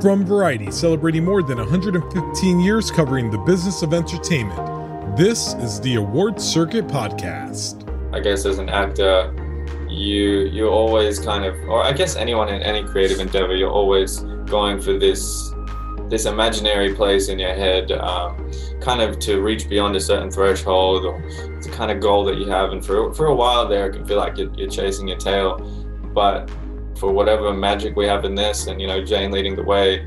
[0.00, 5.96] From Variety, celebrating more than 115 years covering the business of entertainment, this is the
[5.96, 7.82] Award Circuit Podcast.
[8.14, 9.34] I guess as an actor,
[9.88, 14.20] you you always kind of, or I guess anyone in any creative endeavor, you're always
[14.46, 15.52] going for this
[16.08, 21.06] this imaginary place in your head, um, kind of to reach beyond a certain threshold,
[21.06, 22.70] or a kind of goal that you have.
[22.70, 25.58] And for for a while there, it can feel like you're, you're chasing your tail,
[26.14, 26.48] but
[26.98, 30.06] for whatever magic we have in this, and you know, Jane leading the way,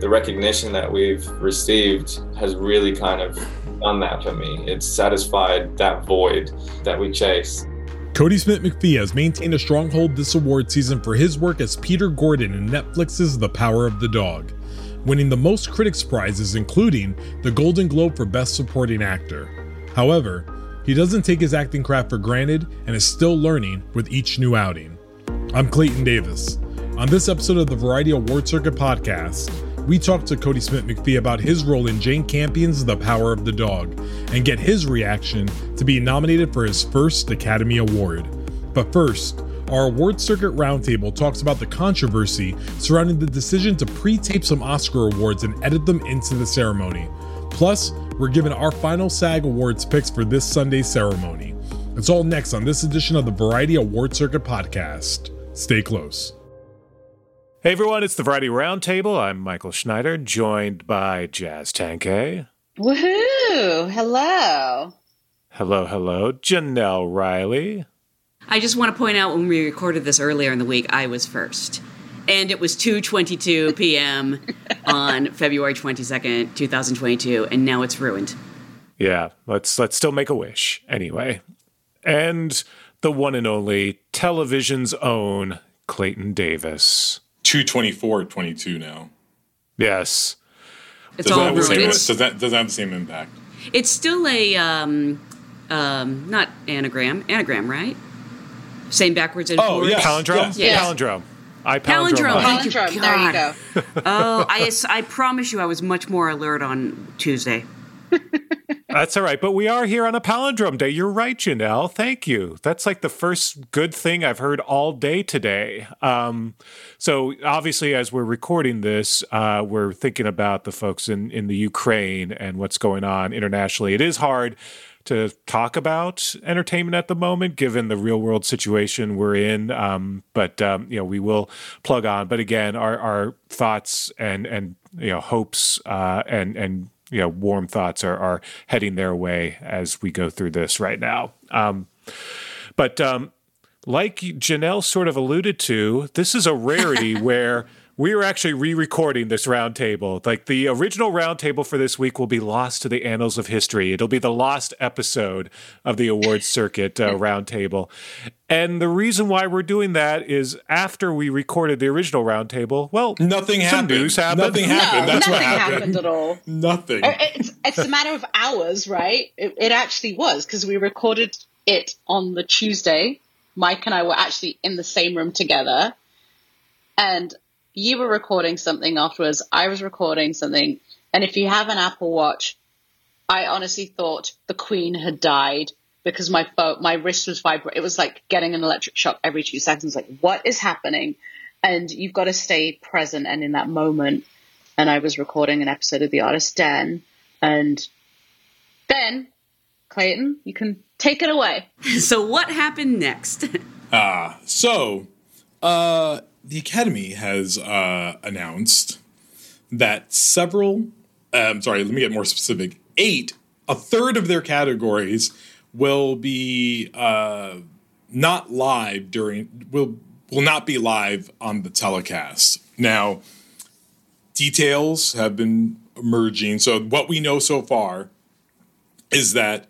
[0.00, 3.34] the recognition that we've received has really kind of
[3.80, 4.64] done that for me.
[4.66, 6.50] It's satisfied that void
[6.84, 7.66] that we chase.
[8.12, 12.54] Kodi Smit-McPhee has maintained a stronghold this award season for his work as Peter Gordon
[12.54, 14.52] in Netflix's The Power of the Dog,
[15.04, 19.48] winning the most critics prizes, including the Golden Globe for Best Supporting Actor.
[19.94, 20.46] However,
[20.84, 24.56] he doesn't take his acting craft for granted and is still learning with each new
[24.56, 24.95] outing.
[25.54, 26.58] I'm Clayton Davis.
[26.98, 29.50] On this episode of the Variety Award Circuit podcast,
[29.86, 33.52] we talk to Kodi Smit-McPhee about his role in Jane Campion's The Power of the
[33.52, 33.98] Dog
[34.32, 38.28] and get his reaction to being nominated for his first Academy Award.
[38.74, 44.18] But first, our award circuit roundtable talks about the controversy surrounding the decision to pre
[44.18, 47.08] tape some Oscar awards and edit them into the ceremony.
[47.50, 51.54] Plus, we're given our final SAG Awards picks for this Sunday's ceremony.
[51.96, 55.30] It's all next on this edition of the Variety Award Circuit podcast.
[55.56, 56.34] Stay close.
[57.62, 59.18] Hey everyone, it's the Variety Roundtable.
[59.18, 62.46] I'm Michael Schneider, joined by Jazz Tangcay.
[62.78, 63.90] Woohoo!
[63.90, 64.92] Hello.
[65.48, 66.32] Hello, hello.
[66.32, 67.86] Janelle Riley.
[68.46, 71.06] I just want to point out when we recorded this earlier in the week, I
[71.06, 71.80] was first.
[72.28, 74.44] And it was 2:22 p.m.
[74.84, 78.34] on February 22nd, 2022, and now it's ruined.
[78.98, 81.40] Yeah, let's let's still make a wish anyway.
[82.04, 82.62] And
[83.06, 87.20] the one and only television's own Clayton Davis.
[87.44, 89.10] 224 22 now.
[89.78, 90.34] Yes.
[91.16, 91.92] It's Does all that, have the same, ruined.
[91.92, 93.30] does, that, does that have the same impact?
[93.72, 95.24] It's still a um,
[95.70, 97.96] um, not anagram, anagram, right?
[98.90, 99.94] Same backwards and forwards.
[99.94, 100.58] Oh, forwards.
[100.58, 100.58] yes.
[100.58, 100.58] Palindrome?
[100.58, 100.82] Yes.
[100.82, 101.22] Palindrome.
[101.64, 102.10] I Palindrome.
[102.10, 102.42] palindrome.
[102.42, 103.54] Thank you, there you go.
[104.04, 107.66] Oh, I, I promise you, I was much more alert on Tuesday.
[108.88, 110.88] That's all right, but we are here on a palindrome day.
[110.88, 111.90] You're right, Janelle.
[111.92, 112.56] Thank you.
[112.62, 115.86] That's like the first good thing I've heard all day today.
[116.00, 116.54] Um,
[116.96, 121.56] so obviously, as we're recording this, uh, we're thinking about the folks in in the
[121.56, 123.92] Ukraine and what's going on internationally.
[123.92, 124.56] It is hard
[125.06, 129.70] to talk about entertainment at the moment, given the real world situation we're in.
[129.70, 131.48] Um, but um, you know, we will
[131.82, 132.28] plug on.
[132.28, 137.28] But again, our our thoughts and and you know hopes uh, and and you know
[137.28, 141.32] warm thoughts are are heading their way as we go through this right now.
[141.50, 141.86] Um,
[142.76, 143.32] but um,
[143.86, 147.66] like Janelle sort of alluded to, this is a rarity where
[147.98, 150.24] we are actually re-recording this roundtable.
[150.26, 153.92] Like the original roundtable for this week will be lost to the annals of history.
[153.94, 155.48] It'll be the lost episode
[155.84, 157.88] of the awards circuit uh, roundtable.
[158.50, 163.14] And the reason why we're doing that is after we recorded the original roundtable, well,
[163.18, 163.88] Nothing some happened.
[163.88, 164.38] news happened.
[164.40, 165.06] Nothing happened.
[165.06, 165.74] No, That's what nothing happened.
[165.74, 166.38] happened at all.
[166.46, 167.02] Nothing.
[167.04, 169.32] Uh, It's, it's a matter of hours, right?
[169.38, 173.20] It, it actually was because we recorded it on the Tuesday.
[173.56, 175.94] Mike and I were actually in the same room together,
[176.98, 177.34] and
[177.76, 179.42] you were recording something afterwards.
[179.52, 180.80] I was recording something,
[181.12, 182.58] and if you have an Apple Watch,
[183.28, 187.78] I honestly thought the Queen had died because my phone, my wrist was vibrating.
[187.78, 189.94] It was like getting an electric shock every two seconds.
[189.94, 191.16] Like, what is happening?
[191.62, 194.24] And you've got to stay present and in that moment.
[194.78, 197.02] And I was recording an episode of The Artist Den,
[197.42, 197.86] and
[198.88, 199.28] then
[199.90, 201.68] Clayton, you can take it away.
[201.98, 203.44] So what happened next?
[203.92, 205.06] Ah, so
[205.62, 209.00] uh, the Academy has uh, announced
[209.72, 210.86] that several,
[211.32, 213.32] um, sorry, let me get more specific, eight,
[213.68, 215.32] a third of their categories
[215.74, 217.56] will be uh,
[218.08, 219.96] not live during, will,
[220.30, 222.62] will not be live on the telecast.
[222.78, 223.22] Now,
[224.34, 226.60] details have been emerging.
[226.60, 228.10] So, what we know so far
[229.10, 229.66] is that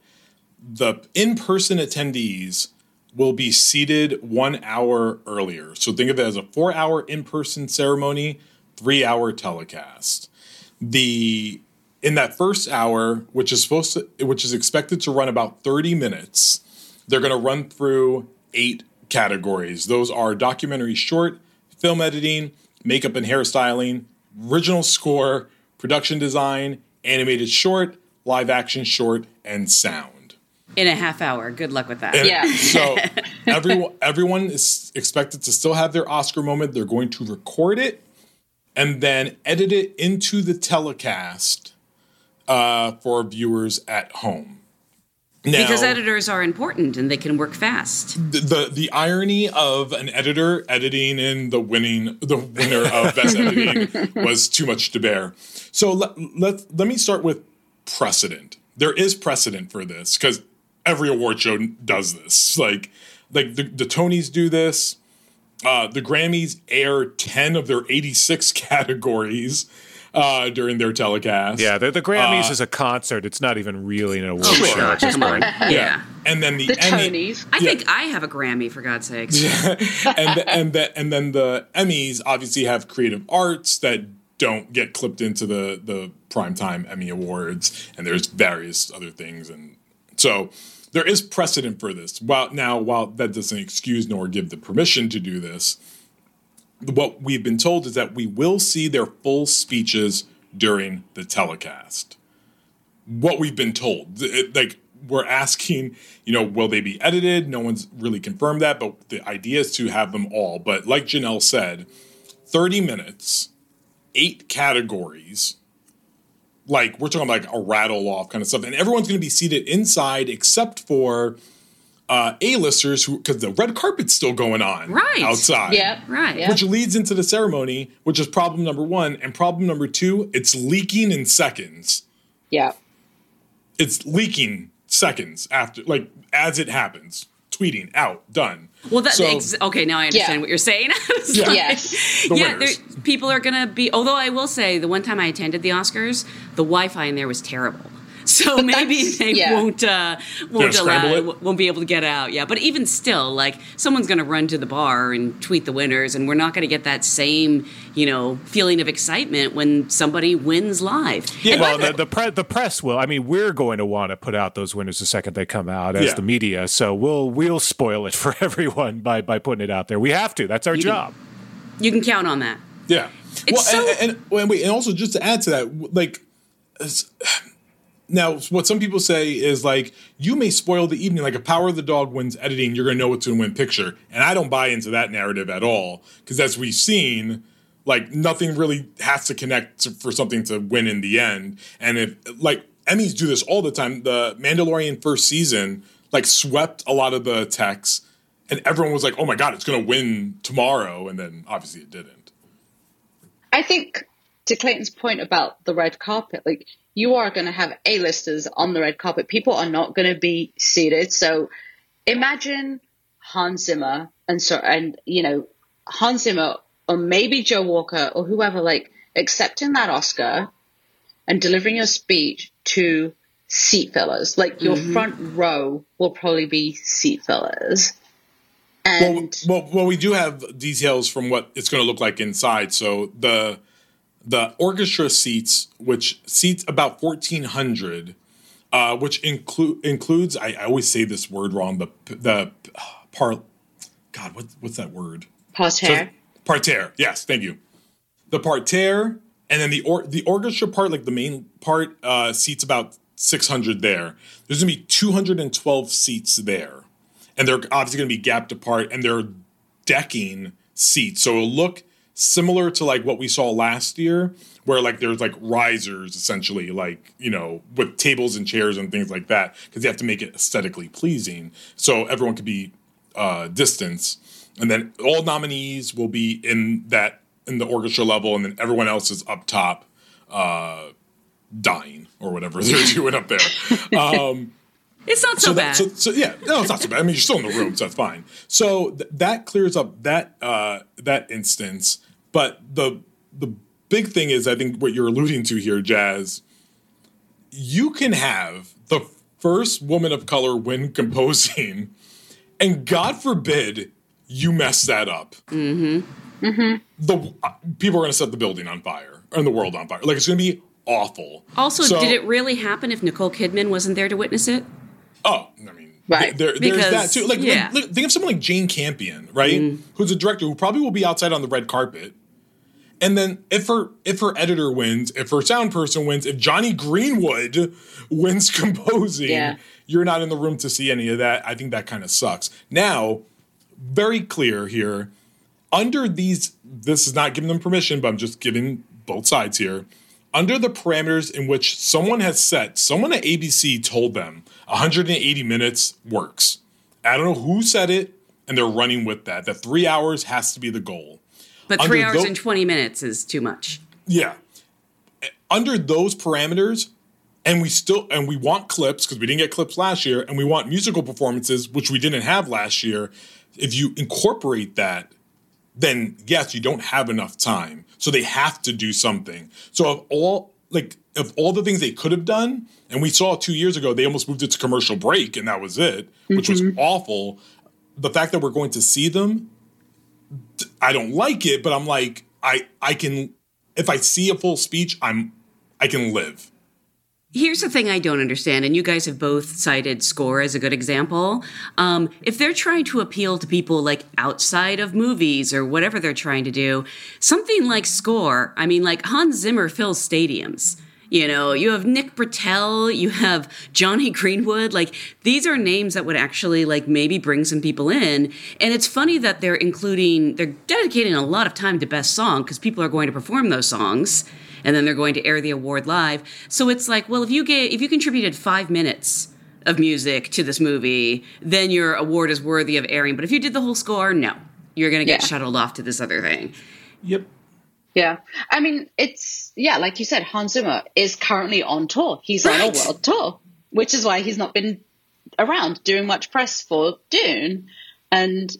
[0.62, 2.68] the in-person attendees
[3.16, 5.74] will be seated one hour earlier.
[5.74, 8.38] So think of it as a four-hour in-person ceremony,
[8.76, 10.30] three-hour telecast.
[10.80, 11.60] The
[12.02, 15.94] in that first hour, which is supposed to, which is expected to run about 30
[15.94, 16.60] minutes,
[17.08, 19.86] they're going to run through eight categories.
[19.86, 21.40] Those are documentary short,
[21.78, 22.52] film editing,
[22.84, 24.04] makeup and hairstyling,
[24.48, 25.48] original score,
[25.78, 30.15] production design, animated short, live action short, and sound.
[30.76, 31.50] In a half hour.
[31.50, 32.14] Good luck with that.
[32.14, 32.46] And Yeah.
[32.56, 32.96] so
[33.46, 36.72] everyone everyone is expected to still have their Oscar moment.
[36.74, 38.02] They're going to record it
[38.76, 41.72] and then edit it into the telecast
[42.46, 44.60] uh, for viewers at home.
[45.46, 48.16] Now, because editors are important and they can work fast.
[48.32, 53.36] the, the the irony of an editor editing in the winning the winner of best
[53.36, 55.34] editing was too much to bear.
[55.70, 57.44] So let let let me start with
[57.84, 58.56] precedent.
[58.76, 60.42] There is precedent for this because
[60.86, 62.56] every award show does this.
[62.58, 62.90] Like
[63.32, 64.96] like the, the Tonys do this.
[65.64, 68.52] Uh, the Grammys air ten of their eighty six
[68.96, 69.66] categories
[70.14, 71.60] uh, during their telecast.
[71.60, 73.26] Yeah, the, the Grammys Uh, is a concert.
[73.26, 75.40] It's not even really an award Oh, show at this Come on.
[75.42, 75.44] point.
[75.70, 76.02] Yeah.
[76.24, 77.46] and then the, The Emmy- Tonys.
[77.52, 77.70] I Yeah.
[77.70, 79.42] think I have a Grammy, for God's sakes.
[80.06, 84.06] and the, and the, and then the Emmys obviously have creative arts that
[84.38, 89.76] don't get clipped into the the primetime Emmy awards, and there's various other things, and
[90.16, 90.50] so
[90.96, 92.22] there is precedent for this.
[92.22, 95.76] While now, while that doesn't excuse nor give the permission to do this,
[96.80, 100.24] what we've been told is that we will see their full speeches
[100.56, 102.16] during the telecast
[103.06, 104.20] what we've been told.
[104.22, 104.78] It- like
[105.08, 107.48] we're asking, you know, will they be edited?
[107.48, 110.58] No one's really confirmed that, but the idea is to have them all.
[110.58, 111.86] But like Janelle said,
[112.46, 113.50] 30 minutes,
[114.14, 115.56] eight categories.
[116.68, 118.64] Like we're talking like a rattle off kind of stuff.
[118.64, 121.36] And everyone's going to be seated inside except for
[122.08, 125.22] uh, A-listers who because the red carpet's still going on Right.
[125.22, 125.72] outside.
[125.74, 125.98] Yep.
[126.08, 126.36] Right.
[126.38, 126.48] Yep.
[126.50, 129.16] Which leads into the ceremony, which is problem number one.
[129.22, 132.02] And problem number two, it's leaking in seconds
[132.50, 132.72] Yeah.
[133.78, 137.26] it's leaking seconds after, like as it happens.
[137.50, 138.68] Tweeting out, done.
[138.90, 139.84] Well, that So- ex- okay.
[139.84, 140.40] Now I understand Yeah.
[140.40, 140.90] what you're saying.
[141.28, 141.52] Yeah.
[141.52, 142.26] Yes.
[142.28, 142.68] The yeah, there-
[143.02, 143.92] people are gonna be.
[143.92, 146.24] Although I will say, the one time I attended the Oscars,
[146.54, 147.90] the Wi-Fi in there was terrible.
[148.26, 149.54] So maybe they yeah.
[149.54, 150.16] won't uh,
[150.50, 151.42] won't allow it?
[151.42, 152.32] won't be able to get out.
[152.32, 155.72] Yeah, but even still, like someone's going to run to the bar and tweet the
[155.72, 159.88] winners, and we're not going to get that same you know feeling of excitement when
[159.88, 161.26] somebody wins live.
[161.44, 162.98] Yeah, Well, the the, pre- the press will.
[162.98, 165.68] I mean, we're going to want to put out those winners the second they come
[165.68, 166.14] out as Yeah.
[166.14, 166.68] the media.
[166.68, 170.00] So we'll we'll spoil it for everyone by by putting it out there.
[170.00, 170.46] We have to.
[170.46, 171.14] That's our job.
[171.78, 172.58] You can count on that.
[172.88, 173.10] Yeah.
[173.46, 176.20] It's well, so- and, and, and wait, and also just to add to that, like,
[176.80, 177.10] as-
[178.08, 181.22] now what some people say is like you may spoil the evening.
[181.22, 183.54] Like, a Power of the Dog wins editing, you're going to know going to win
[183.54, 187.44] picture, and I don't buy into that narrative at all because as we've seen.
[187.88, 191.96] Like nothing really has to connect to, for something to win in the end, and
[191.96, 196.92] if like Emmys do this all the time, the Mandalorian first season like swept a
[196.92, 198.02] lot of the techs,
[198.50, 201.82] and everyone was like, "Oh my god, it's going to win tomorrow," and then obviously
[201.82, 202.32] it didn't.
[203.52, 204.04] I think
[204.46, 208.72] to Clayton's point about the red carpet, like you are going to have A-listers on
[208.72, 209.28] the red carpet.
[209.28, 211.12] People are not going to be seated.
[211.12, 211.50] So
[212.06, 212.80] imagine
[213.18, 215.46] Hans Zimmer and so and you know
[215.86, 216.56] Hans Zimmer
[216.88, 220.48] or maybe Joe Walker or whoever like accepting that Oscar
[221.28, 223.12] and delivering your speech to
[223.46, 224.38] seat fillers.
[224.38, 224.92] Like your mm-hmm.
[224.94, 227.92] front row will probably be seat fillers.
[228.86, 232.20] Well, And well, well, we do have details from what it's going to look like
[232.20, 232.72] inside.
[232.72, 233.58] So the
[234.26, 238.14] the orchestra seats, which seats about fourteen hundred,
[238.72, 241.78] uh, which include includes I, I always say this word wrong.
[241.78, 243.40] The the uh, par,
[244.12, 245.26] God, what what's that word?
[245.56, 246.10] parterre.
[246.44, 246.92] Parterre.
[246.96, 247.58] Yes, thank you.
[248.30, 249.18] The parterre,
[249.48, 253.48] and then the or, the orchestra part, like the main part, uh, seats about six
[253.48, 254.16] hundred there.
[254.46, 256.84] There's gonna be two hundred and twelve seats there,
[257.36, 259.28] and they're obviously gonna be gapped apart, and they're
[259.86, 261.82] decking seats, so it'll look
[262.18, 267.12] similar to like what we saw last year, where like there's like risers essentially, like
[267.18, 270.22] you know, with tables and chairs and things like that, because you have to make
[270.22, 272.72] it aesthetically pleasing, so everyone could be
[273.14, 278.44] uh, distance, and then all nominees will be in that in the orchestra level, and
[278.44, 279.84] then everyone else is up top,
[280.30, 280.88] uh,
[281.60, 283.38] dying or whatever they're doing up there.
[283.96, 284.52] Um,
[285.08, 285.76] It's not so, so, bad.
[285.76, 286.98] that, so, so yeah, no, it's not so bad.
[286.98, 288.24] I mean, you're still in the room, so that's fine.
[288.48, 291.98] So th- that clears up that uh, that instance.
[292.36, 293.00] But the
[293.32, 293.46] the
[293.88, 296.42] big thing is, I think what you're alluding to here, Jazz.
[297.50, 299.00] You can have the
[299.38, 301.94] first woman of color win composing,
[302.60, 303.90] and God forbid
[304.26, 305.34] you mess that up.
[305.46, 306.44] Mm-hmm.
[306.44, 306.74] Mm-hmm.
[306.98, 309.88] The uh, people are going to set the building on fire and the world on
[309.88, 310.00] fire.
[310.02, 311.46] Like it's going to be awful.
[311.56, 314.62] Also, So- did it really happen if Nicole Kidman wasn't there to witness it?
[315.24, 316.36] Oh, I mean, Right.
[316.36, 317.26] There, there's Because- that too.
[317.26, 317.70] Like, yeah.
[317.72, 319.74] like, think of someone like Jane Campion, right?
[319.94, 322.14] Who's a director who probably will be outside on the red carpet.
[323.00, 326.72] And then if her if her editor wins, if her sound person wins, if Jonny
[326.72, 327.74] Greenwood
[328.10, 329.56] wins composing, Yeah.
[329.86, 331.46] you're not in the room to see any of that.
[331.46, 332.50] I think that kind of sucks.
[332.70, 333.20] Now,
[333.78, 335.10] very clear here.
[335.72, 339.84] Under these, this is not giving them permission, but I'm just giving both sides here.
[340.32, 345.94] Under the parameters in which someone has set, someone at ABC told them 180 minutes
[346.08, 346.58] works.
[347.04, 348.14] I don't know who said it,
[348.48, 349.44] and they're running with that.
[349.44, 351.20] That three hours has to be the goal.
[351.68, 353.80] But three Under hours tho- and 20 minutes is too much.
[354.06, 354.34] Yeah.
[355.50, 356.90] Under those parameters,
[357.44, 360.36] and we still and we want clips because we didn't get clips last year, and
[360.36, 363.10] we want musical performances, which we didn't have last year.
[363.56, 365.12] If you incorporate that,
[365.74, 367.84] then yes, you don't have enough time.
[367.98, 369.50] So they have to do something.
[369.70, 373.36] So of all like of all the things they could have done, and we saw
[373.36, 376.48] two years ago, they almost moved it to commercial break, and that was it, which
[376.48, 376.78] was mm-hmm.
[376.78, 377.38] awful.
[377.96, 379.48] The fact that we're going to see them, d-
[380.80, 383.34] I don't like it, but I'm like, I I can
[383.76, 385.32] if I see a full speech, I'm
[385.80, 386.50] I can live.
[387.32, 390.58] Here's the thing I don't understand, and you guys have both cited score as a
[390.58, 391.44] good example.
[391.76, 396.14] Um, if they're trying to appeal to people like outside of movies or whatever they're
[396.14, 396.84] trying to do,
[397.20, 400.80] something like score, I mean, like Hans Zimmer fills stadiums.
[401.10, 404.72] You know, you have Nick Britell, you have Jonny Greenwood.
[404.72, 408.32] Like, these are names that would actually, like, maybe bring some people in.
[408.60, 412.42] And it's funny that they're including, they're dedicating a lot of time to Best Song
[412.42, 414.24] because people are going to perform those songs
[414.64, 416.24] and then they're going to air the award live.
[416.48, 419.28] So it's like, well, if you get if you contributed five minutes
[419.64, 423.14] of music to this movie, then your award is worthy of airing.
[423.16, 424.34] But if you did the whole score, no,
[424.74, 425.26] you're going to get Yeah.
[425.26, 426.52] shuttled off to this other thing.
[427.02, 427.26] Yep.
[427.94, 428.18] Yeah.
[428.50, 432.20] I mean, it's, yeah, like you said, Hans Zimmer is currently on tour.
[432.22, 434.82] He's on a world tour, which is why he's not been
[435.38, 437.68] around doing much press for Dune.
[438.12, 438.54] And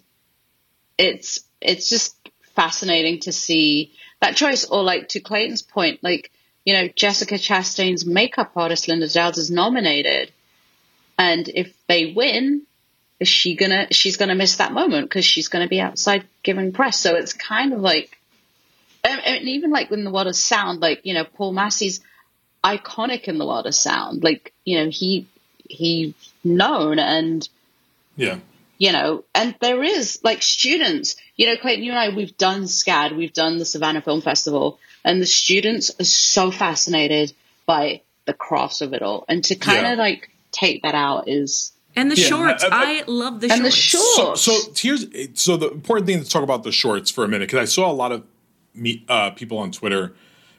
[0.97, 2.17] it's, it's just
[2.55, 4.65] fascinating to see that choice.
[4.65, 6.33] Or like to Clayton's point, like,
[6.65, 10.33] you know, Jessica Chastain's makeup artist, Linda Dowds, is nominated.
[11.19, 12.63] And if they win,
[13.21, 16.99] is she gonna, she's gonna miss that moment because she's gonna be outside giving press.
[16.99, 18.16] So it's kind of like,
[19.05, 22.01] and, and even like in the world of sound, like you know, Paul Massey's
[22.65, 24.23] iconic in the world of sound.
[24.25, 25.27] Like you know, he
[25.69, 27.49] he's known and
[28.17, 28.39] Yeah.
[28.79, 31.17] you know, and there is like students.
[31.37, 34.79] You know, Clayton, you and I, we've done SCAD, we've done the Savannah Film Festival,
[35.05, 37.33] and the students are so fascinated
[37.67, 40.03] by the crafts of it all, and to kind of Yeah.
[40.03, 43.65] like take that out is And the Yeah, shorts, I- I- I, love the and
[43.65, 44.15] the shorts.
[44.17, 44.43] So, shorts.
[44.43, 45.07] so here's
[45.41, 47.91] so the important thing to talk about the shorts for a minute because I saw
[47.91, 48.23] a lot of
[48.77, 50.15] me, uh, people on Twitter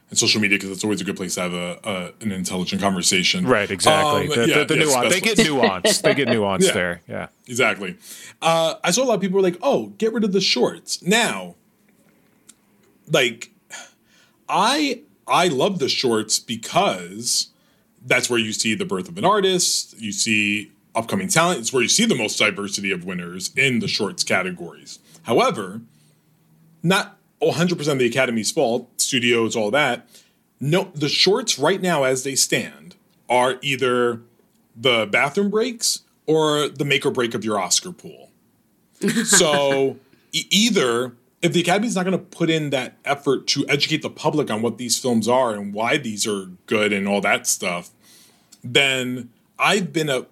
[0.09, 2.81] and social media because it's always a good place to have a, a an intelligent
[2.81, 3.45] conversation.
[3.45, 4.23] Right, exactly.
[4.23, 5.13] Um, the, yeah, the, the nuance.
[5.13, 6.01] They get nuance.
[6.01, 6.71] They get nuance Yeah.
[6.73, 7.01] there.
[7.07, 7.27] Yeah.
[7.47, 7.97] Exactly.
[8.41, 11.01] Uh, I saw a lot of people were like, "Oh, get rid of the shorts."
[11.01, 11.55] Now,
[13.11, 13.51] like,
[14.49, 17.49] I I love the shorts because
[18.05, 19.99] that's where you see the birth of an artist.
[19.99, 21.59] You see upcoming talent.
[21.59, 24.99] It's where you see the most diversity of winners in the shorts categories.
[25.23, 25.81] However,
[26.81, 28.89] not 100% of the Academy's fault.
[28.97, 30.07] Studios, all that.
[30.59, 32.95] No, the shorts right now, as they stand,
[33.29, 34.21] are either
[34.75, 38.31] the bathroom breaks or the make or break of your Oscar pool.
[39.25, 39.97] so
[40.31, 44.09] e- either if the Academy's not going to put in that effort to educate the
[44.09, 47.91] public on what these films are and why these are good and all that stuff,
[48.63, 49.29] then
[49.59, 50.25] I've been a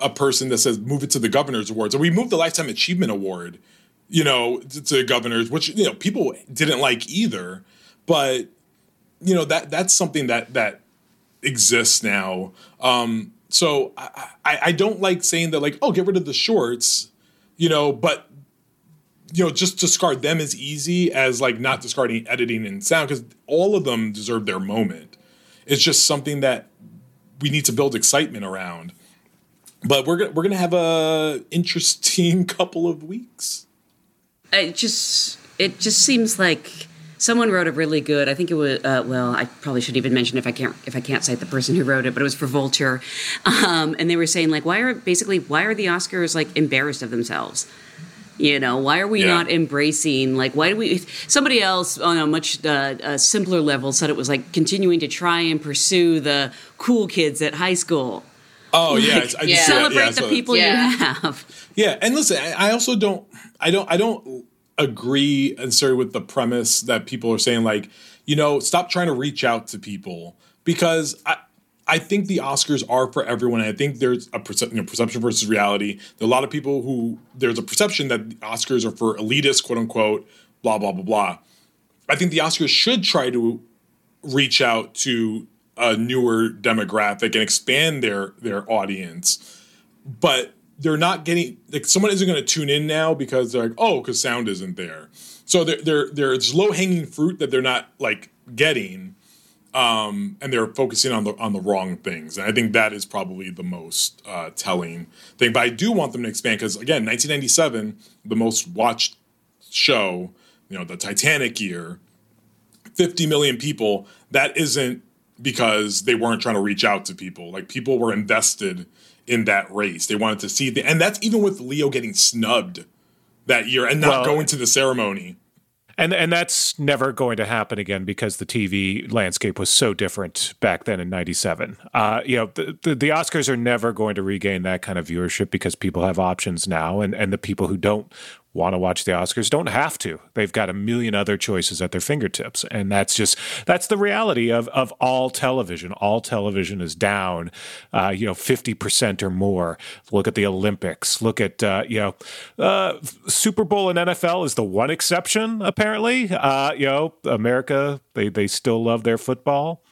[0.00, 2.68] a person that says move it to the governor's awards, or we moved the lifetime
[2.68, 3.58] achievement award,
[4.12, 7.64] you know, to, to governors, which you know people didn't like either,
[8.04, 8.46] but
[9.22, 10.82] you know that that's something that that
[11.40, 12.52] exists now.
[12.78, 16.34] Um, so I, I, I don't like saying that like oh get rid of the
[16.34, 17.10] shorts,
[17.56, 18.28] you know, but
[19.32, 23.24] you know just discard them as easy as like not discarding editing and sound because
[23.46, 25.16] all of them deserve their moment.
[25.64, 26.68] It's just something that
[27.40, 28.92] we need to build excitement around.
[29.82, 33.68] But we're we're gonna have a interesting couple of weeks.
[34.52, 36.86] It just it just seems like
[37.18, 40.12] someone wrote a really good i think it was uh, well i probably should even
[40.12, 42.24] mention if i can't if i can't cite the person who wrote it but it
[42.24, 43.00] was for vulture
[43.44, 47.02] um, and they were saying like why are basically why are the oscars like embarrassed
[47.02, 47.66] of themselves
[48.38, 49.28] you know why are we Yeah.
[49.28, 53.92] not embracing like why do we somebody else on a much uh, uh, simpler level
[53.92, 58.24] said it was like continuing to try and pursue the cool kids at high school
[58.74, 59.56] Oh yeah, I- I Yeah.
[59.64, 60.90] Celebrate yeah, the so- people Yeah.
[60.90, 61.44] you have.
[61.74, 63.22] Yeah, and listen, I I also don't,
[63.62, 64.44] I don't, I don't
[64.76, 67.88] agree necessarily with the premise that people are saying like,
[68.26, 71.36] you know, stop trying to reach out to people because I.
[71.88, 73.60] I think the Oscars are for everyone.
[73.60, 75.98] I think there's a percep- you know, perception versus reality.
[76.16, 79.16] There are a lot of people who there's a perception that the Oscars are for
[79.16, 80.26] elitists, quote unquote,
[80.62, 81.38] blah blah blah blah.
[82.08, 83.60] I think the Oscars should try to
[84.22, 89.60] reach out to a newer demographic and expand their their audience
[90.04, 93.74] but they're not getting like someone isn't going to tune in now because they're like
[93.78, 95.08] oh because sound isn't there.
[95.44, 99.14] So there there there's low hanging fruit that they're not like getting
[99.74, 102.36] um and they're focusing on the on the wrong things.
[102.36, 105.06] And i think that is probably the most uh telling
[105.38, 105.52] thing.
[105.52, 109.16] But i do want them to expand because again 1997 the most watched
[109.70, 110.32] show
[110.68, 112.00] you know the titanic year
[112.94, 115.02] 50 million people that isn't
[115.40, 117.50] because they weren't trying to reach out to people.
[117.50, 118.86] Like people were invested
[119.26, 122.84] in that race they wanted to see the and that's even with leo getting snubbed
[123.46, 125.36] that year and not Well- going to the ceremony
[125.98, 130.54] And and that's never going to happen again because the TV landscape was so different
[130.58, 131.76] back then in '97.
[131.92, 135.06] Uh, you know, the, the, the Oscars are never going to regain that kind of
[135.08, 138.10] viewership because people have options now, and and the people who don't
[138.54, 140.20] want to watch the Oscars don't have to.
[140.34, 144.50] They've got a million other choices at their fingertips, and that's just that's the reality
[144.50, 145.92] of of all television.
[145.92, 147.50] All television is down,
[147.92, 149.78] uh, you know, fifty percent or more.
[150.10, 151.22] Look at the Olympics.
[151.22, 152.14] Look at uh, you know,
[152.58, 155.62] uh, Super Bowl and NFL is the one exception.
[155.62, 159.82] Apparently, uh, you know, America they they still love their football.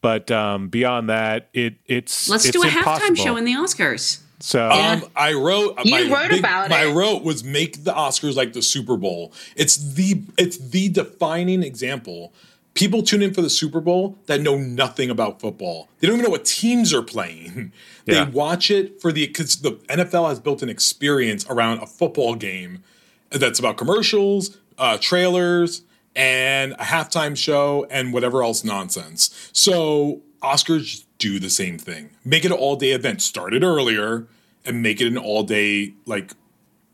[0.00, 4.20] But um, beyond that, it it's Let's it's do a halftime show in the Oscars.
[4.38, 5.78] So Um, I wrote.
[5.84, 6.88] You my wrote big- about My it.
[6.88, 9.32] My wrote was make the Oscars like the Super Bowl.
[9.56, 12.32] It's the it's the defining example.
[12.74, 15.88] People tune in for the Super Bowl that know nothing about football.
[16.00, 17.72] They don't even know what teams are playing.
[18.04, 18.28] They Yeah.
[18.30, 22.84] watch it for the because the NFL has built an experience around a football game
[23.30, 25.82] that's about commercials, uh, trailers,
[26.14, 29.30] and a halftime show and whatever else nonsense.
[29.52, 32.10] So Oscars do the same thing.
[32.24, 33.22] Make it an all day event.
[33.22, 34.26] Start it earlier
[34.66, 36.32] and make it an all day like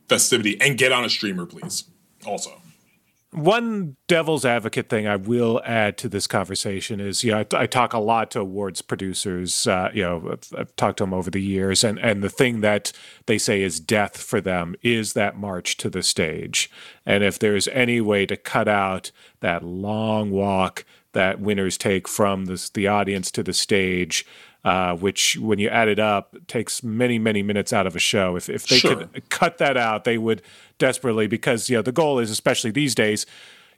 [0.08, 1.84] festivity and get on a streamer, please.
[2.26, 2.62] Also.
[3.32, 7.66] One devil's advocate thing I will add to this conversation is, you know, I, I
[7.66, 9.66] talk a lot to awards producers.
[9.66, 12.60] Uh, you know, I've, I've talked to them over the years, and and the thing
[12.60, 12.92] that
[13.24, 16.70] they say is death for them is that march to the stage.
[17.06, 22.44] And if there's any way to cut out that long walk that winners take from
[22.44, 24.26] the the audience to the stage.
[24.64, 28.36] Uh, which, when you add it up, takes many, many minutes out of a show.
[28.36, 28.94] If if they Sure.
[28.94, 30.40] could cut that out, they would
[30.78, 33.26] desperately because you know the goal is especially these days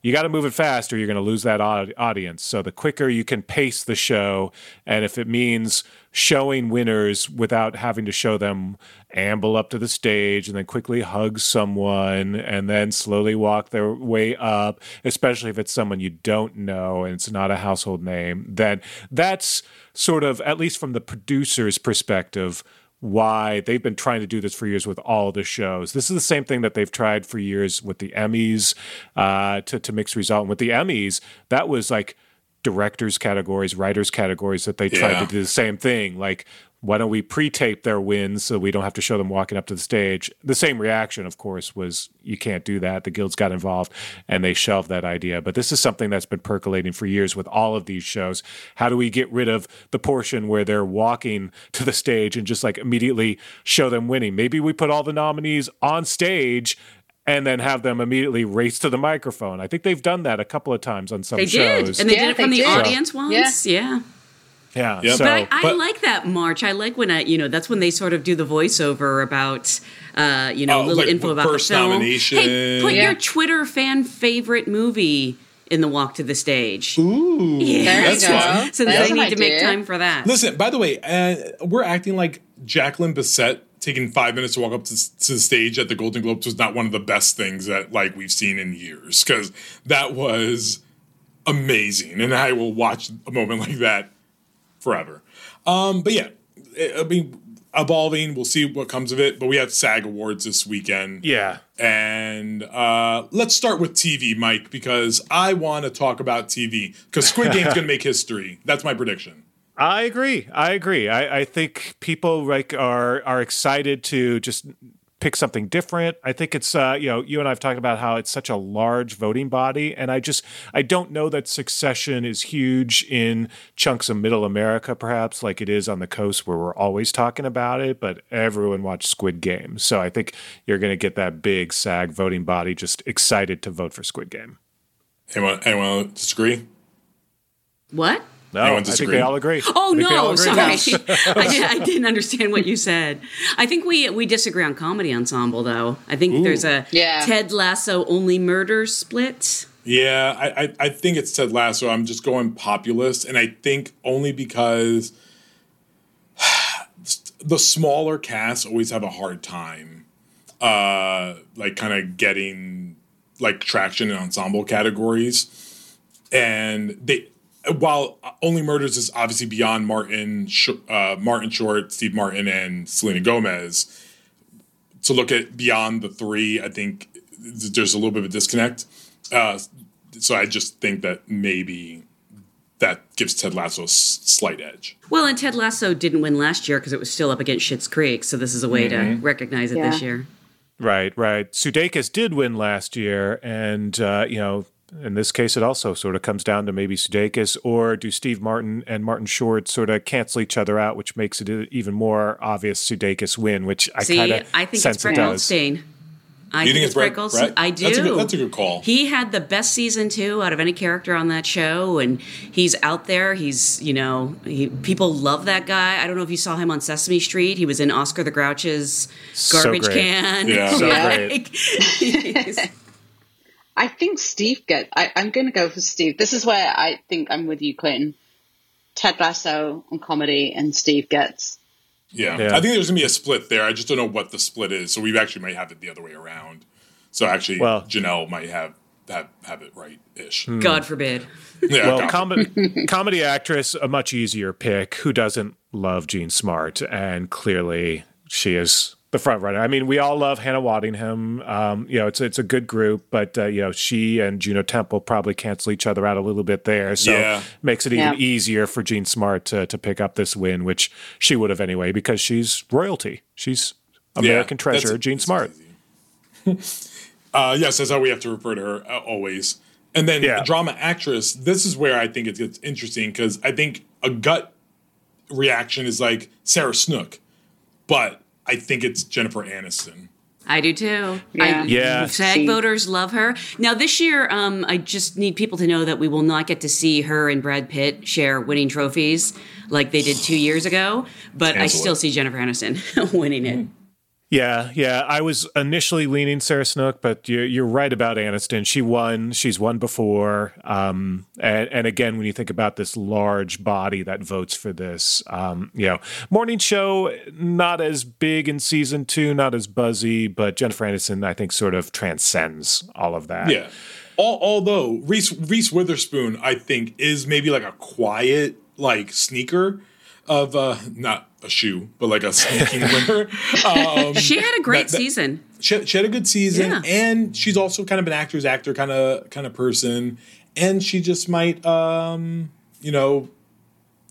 [0.04, 2.44] you got to move it fast or you're going to lose that aud- audience.
[2.44, 4.52] So the quicker you can pace the show,
[4.84, 8.76] and if it means showing winners without having to show them
[9.14, 13.94] amble up to the stage and then quickly hug someone and then slowly walk their
[13.94, 18.44] way up, especially if it's someone you don't know and it's not a household name,
[18.46, 19.62] then that's
[19.94, 22.62] sort of, at least from the producer's perspective,
[23.04, 25.92] why they've been trying to do this for years with all the shows.
[25.92, 28.74] This is the same thing that they've tried for years with the Emmys
[29.14, 30.42] uh, to to mix result.
[30.44, 32.16] And with the Emmys, that was like
[32.62, 35.20] directors categories, writers categories that they tried Yeah.
[35.20, 36.18] to do the same thing.
[36.18, 36.46] Like,
[36.84, 39.64] why don't we pre-tape their wins so we don't have to show them walking up
[39.66, 40.30] to the stage?
[40.44, 43.04] The same reaction, of course, was you can't do that.
[43.04, 43.90] The guilds got involved
[44.28, 45.40] and they shelved that idea.
[45.40, 48.42] But this is something that's been percolating for years with all of these shows.
[48.74, 52.46] How do we get rid of the portion where they're walking to the stage and
[52.46, 54.36] just like immediately show them winning?
[54.36, 56.76] Maybe we put all the nominees on stage
[57.26, 59.58] and then have them immediately race to the microphone.
[59.58, 61.96] I think they've done that a couple of times on some They shows.
[61.96, 62.66] did, and they Yeah, did it from the did.
[62.66, 63.64] audience once.
[63.66, 63.80] Yeah.
[63.80, 64.00] yeah.
[64.74, 65.04] Yep.
[65.04, 66.62] So, But I, I but- like that march.
[66.62, 69.78] I like when I, you know, that's when they sort of do the voiceover about,
[70.16, 71.90] uh, you know, Oh, a little like info about first the film.
[71.90, 72.38] nomination.
[72.38, 73.02] Hey, put Yeah.
[73.04, 75.36] your Twitter fan favorite movie
[75.70, 76.98] in the walk to the stage.
[76.98, 77.84] Ooh, Yeah.
[77.84, 78.34] There that's you go.
[78.72, 80.26] So That's they an need to make time for that.
[80.26, 84.72] Listen, by the way, uh, we're acting like Jacqueline Bisset taking five minutes to walk
[84.72, 87.36] up to, to the stage at the Golden Globes was not one of the best
[87.36, 89.52] things that like we've seen in years because
[89.86, 90.80] that was
[91.46, 94.10] amazing, and I will watch a moment like that
[94.84, 95.22] forever.
[95.66, 96.28] Um, but yeah,
[96.78, 97.40] I I mean,
[97.74, 98.34] evolving.
[98.34, 99.40] We'll see what comes of it.
[99.40, 101.24] But we have SAG Awards this weekend.
[101.24, 101.58] yeah.
[101.76, 107.26] And uh, let's start with TV, Mike, because I want to talk about TV because
[107.26, 108.60] Squid Game's going to make history.
[108.64, 109.42] That's my prediction.
[109.76, 110.48] I agree.
[110.52, 111.08] I agree.
[111.08, 114.66] I, I think people like are are excited to just
[115.24, 116.18] pick something different.
[116.22, 118.56] I think it's uh, you know you and I've talked about how it's such a
[118.56, 124.10] large voting body, and I just I don't know that Succession is huge in chunks
[124.10, 127.80] of Middle America, perhaps like it is on the coast where we're always talking about
[127.80, 128.00] it.
[128.00, 130.34] But everyone watched Squid Game, so I think
[130.66, 134.28] you're going to get that big SAG voting body just excited to vote for Squid
[134.28, 134.58] Game.
[135.34, 136.66] Anyone, anyone disagree?
[137.92, 138.22] What?
[138.54, 139.16] No, Anyone I think disagree?
[139.16, 139.62] they all agree.
[139.74, 140.76] Oh I think they all no, agree.
[140.76, 141.04] sorry.
[141.36, 143.20] I, did, I didn't understand what you said.
[143.58, 145.96] I think we we disagree on comedy ensemble though.
[146.08, 147.24] I think there's a Yeah.
[147.26, 149.66] Ted Lasso only murder split.
[149.86, 151.90] Yeah, I, I, I think it's Ted Lasso.
[151.90, 155.12] I'm just going populist, and I think only because
[157.44, 160.06] the smaller casts always have a hard time,
[160.60, 162.96] uh, like kind of getting
[163.40, 165.96] like traction in ensemble categories,
[166.32, 167.28] and they.
[167.78, 170.48] While Only Murders is obviously beyond Martin,
[170.88, 174.04] uh, Martin Short, Steve Martin, and Selena Gomez,
[175.02, 178.86] to look at beyond the three, I think there's a little bit of a disconnect.
[179.32, 179.58] Uh,
[180.18, 182.02] so I just think that maybe
[182.78, 183.92] that gives Ted Lasso a s-
[184.24, 184.96] slight edge.
[185.10, 187.88] Well, and Ted Lasso didn't win last year because it was still up against Schitt's
[187.88, 190.26] Creek, so this is a way to recognize it this year.
[190.78, 191.50] Right, right.
[191.52, 194.66] Sudeikis did win last year, and uh, you know,
[195.02, 198.40] in this case, it also sort of comes down to maybe Sudeikis or do Steve
[198.40, 201.94] Martin and Martin Short sort of cancel each other out, which makes it a- even
[201.94, 205.28] more obvious Sudeikis win, which I kind of I think sense it's Brett it does.
[205.30, 205.84] Goldstein.
[206.52, 207.46] I You think it's Brett- Goldstein.
[207.46, 207.54] Brett?
[207.58, 207.84] I do.
[207.86, 208.80] That's a good- that's a good call.
[208.82, 212.76] He had the best season two out of any character on that show, and he's
[212.80, 213.34] out there.
[213.34, 216.00] He's you know he, people love that guy.
[216.00, 217.58] I don't know if you saw him on Sesame Street.
[217.58, 219.94] He was in Oscar the Grouch's So garbage great.
[219.98, 220.46] can.
[220.46, 220.70] Yeah.
[220.76, 221.48] So Like,
[221.98, 222.68] he's-
[223.76, 224.88] I think Steve get.
[224.94, 226.16] I, I'm going to go for Steve.
[226.18, 228.14] This is where I think I'm with you, Clinton.
[228.94, 231.58] Ted Lasso on comedy, and Steve gets.
[232.10, 232.38] Yeah.
[232.38, 232.46] Yeah.
[232.56, 233.64] I think there's gonna be a split there.
[233.64, 234.92] I just don't know what the split is.
[234.92, 236.64] So we actually might have it the other way around.
[237.10, 238.74] So actually, Well- Janelle might have
[239.08, 240.46] have, have it right ish.
[240.46, 240.60] Hmm.
[240.60, 241.26] God forbid.
[241.62, 242.10] Yeah, Well, God.
[242.10, 244.94] comedy comedy actress, a much easier pick.
[244.96, 246.82] Who doesn't love Jean Smart?
[246.82, 249.60] And clearly, she is the front runner.
[249.60, 251.48] I mean, we all love Hannah Waddingham.
[251.48, 254.62] Um, you know, it's it's a good group, but uh, you know, she and Juno
[254.62, 256.96] Temple probably cancel each other out a little bit there.
[256.96, 257.40] So Yeah.
[257.62, 258.18] makes it even Yeah.
[258.18, 261.92] easier for Jean Smart to to pick up this win, which she would have anyway
[261.92, 263.22] because she's royalty.
[263.36, 263.74] She's
[264.16, 265.52] American Yeah, that's- treasure, Jean Smart.
[267.32, 269.58] uh, yes, that's how we have to refer to her uh, always.
[269.94, 270.42] And then Yeah.
[270.42, 271.34] drama actress.
[271.34, 274.52] This is where I think it gets interesting because I think a gut
[275.30, 277.20] reaction is like Sarah Snook,
[277.86, 280.08] but I think it's Jennifer Aniston.
[280.46, 281.20] I do too.
[281.32, 281.62] Yeah.
[281.62, 282.06] I, Yeah.
[282.06, 282.46] SAG See.
[282.46, 283.34] voters love her.
[283.58, 286.60] Now this year, um, I just need people to know that we will not get
[286.62, 289.32] to see her and Brad Pitt share winning trophies
[289.70, 291.06] like they did two years ago.
[291.34, 291.96] But I still it.
[291.96, 293.66] see Jennifer Aniston winning it.
[294.34, 295.00] Yeah, yeah.
[295.06, 298.66] I was initially leaning Sarah Snook, but you're, you're right about Aniston.
[298.66, 299.32] She won.
[299.32, 300.54] She's won before.
[300.64, 305.22] Um, and, and again, when you think about this large body that votes for this,
[305.28, 305.98] um, you know,
[306.30, 311.34] morning show not as big in season two, not as buzzy, but Jennifer Aniston, I
[311.34, 313.50] think, sort of transcends all of that.
[313.50, 313.68] Yeah.
[314.18, 319.80] Al- although Reese Reese Witherspoon, I think, is maybe like a quiet like sneaker
[320.26, 323.28] of uh not a shoe, but like a sneaking winner.
[323.66, 325.44] Um, She had a great That- that- season.
[325.60, 326.82] she, she had a good season, Yeah.
[326.86, 330.18] and she's also kind of an actor's actor kind of kind of person,
[330.56, 333.28] and she just might, um, you know,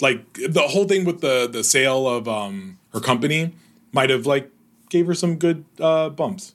[0.01, 3.53] like the whole thing with the the sale of um her company
[3.91, 4.49] might have like
[4.89, 6.53] gave her some good uh bumps.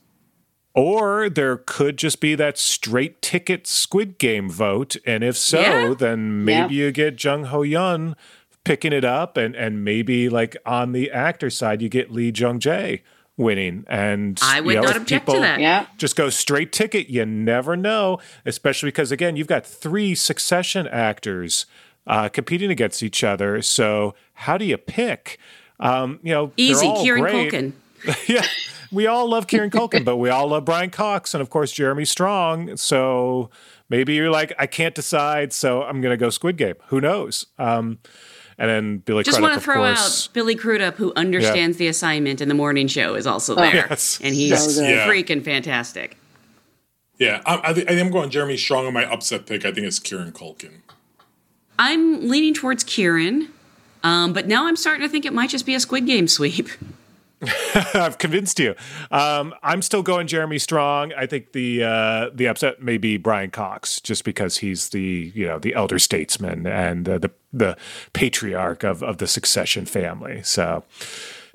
[0.75, 5.93] Or there could just be that straight ticket Squid Game vote, and if so, Yeah.
[5.97, 8.15] then maybe you get Jung Ho-yeon
[8.63, 12.59] picking it up, and and maybe like on the actor side, you get Lee Jung
[12.59, 13.01] Jae
[13.39, 13.85] winning.
[13.87, 15.59] And I would you know, not object to that.
[15.59, 15.87] Yeah.
[15.97, 17.09] Just go straight ticket.
[17.09, 21.65] You never know, especially because again, you've got three Succession actors
[22.05, 23.61] uh, competing against each other.
[23.61, 25.39] So how do you pick?
[25.79, 27.73] Um, you know, Easy, all Kieran great Culkin.
[28.27, 28.45] yeah,
[28.91, 32.05] we all love Kieran Culkin, but we all love Brian Cox and of course Jeremy
[32.05, 32.75] Strong.
[32.77, 33.49] So
[33.89, 36.75] maybe you're like, I can't decide, so I'm going to go Squid Game.
[36.87, 37.45] Who knows?
[37.57, 37.99] Um,
[38.59, 40.27] and then Billy Just want to throw course.
[40.27, 43.61] out Billy Crudup, who understands the assignment in the morning show, is also Oh.
[43.61, 44.19] there, Yes.
[44.21, 44.83] and he's So.
[44.83, 45.07] Yeah.
[45.07, 46.17] freaking fantastic.
[47.17, 49.65] Yeah, I, I, think, I think I'm going Jeremy Strong on my upset pick.
[49.65, 50.81] I think it's Kieran Culkin.
[51.77, 53.49] I'm leaning towards Kieran,
[54.03, 56.69] um, but now I'm starting to think it might just be a Squid Game sweep.
[57.93, 58.75] I've convinced you.
[59.11, 61.13] Um, I'm still going Jeremy Strong.
[61.13, 65.47] I think the uh, the upset may be Brian Cox, just because he's the you
[65.47, 67.77] know the elder statesman and uh, the the
[68.13, 70.41] patriarch of of the Succession family.
[70.43, 70.83] So.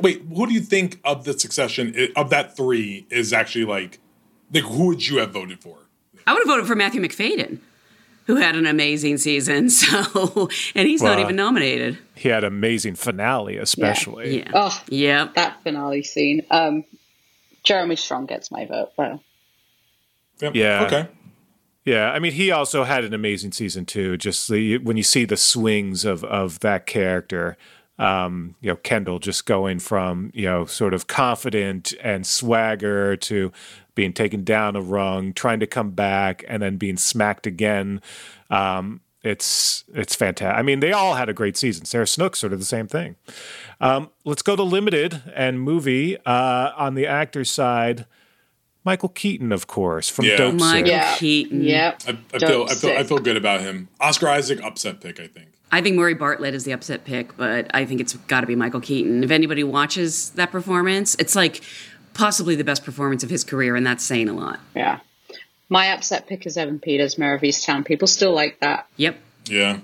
[0.00, 4.00] Wait, who do you think of the succession of that three is actually like,
[4.52, 5.76] like who would you have voted for?
[6.26, 7.58] I would have voted for Matthew Macfadyen,
[8.26, 9.68] who had an amazing season.
[9.70, 11.98] So, and he's not even nominated.
[12.14, 14.38] He had amazing finale, especially.
[14.38, 14.50] Yeah.
[14.54, 15.34] Oh, Yep.
[15.34, 16.42] that finale scene.
[16.50, 16.84] Um,
[17.64, 18.92] Jeremy Strong gets my vote.
[18.96, 19.20] Though.
[20.40, 20.54] Yep.
[20.54, 20.84] Yeah.
[20.86, 21.08] Okay.
[21.84, 24.16] Yeah, I mean, he also had an amazing season too.
[24.16, 27.58] Just the, when you see the swings of of that character,
[27.98, 33.52] um, you know, Kendall just going from you know sort of confident and swagger to
[33.94, 38.00] being taken down a rung, trying to come back, and then being smacked again.
[38.50, 40.58] Um, it's it's fantastic.
[40.58, 41.86] I mean, they all had a great season.
[41.86, 43.16] Sarah Snook sort of the same thing.
[43.80, 48.06] Um, let's go to limited and movie uh, on the actor side.
[48.84, 50.36] Michael Keaton, of course, from Yeah.
[50.36, 50.86] Dope Michael Sick.
[50.88, 51.16] Yeah.
[51.16, 51.62] Keaton.
[51.62, 52.02] Yep.
[52.06, 53.88] I, I feel I feel I feel good about him.
[53.98, 55.48] Oscar Isaac upset pick, I think.
[55.72, 58.54] I think Murray Bartlett is the upset pick, but I think it's got to be
[58.54, 59.24] Michael Keaton.
[59.24, 61.62] If anybody watches that performance, it's like
[62.14, 64.60] possibly the best performance of his career, and that's saying a lot.
[64.74, 65.00] Yeah.
[65.68, 67.84] My upset pick is Evan Peters, Mare of Easttown.
[67.84, 68.86] People still like that.
[68.96, 69.18] Yep.
[69.46, 69.80] Yeah.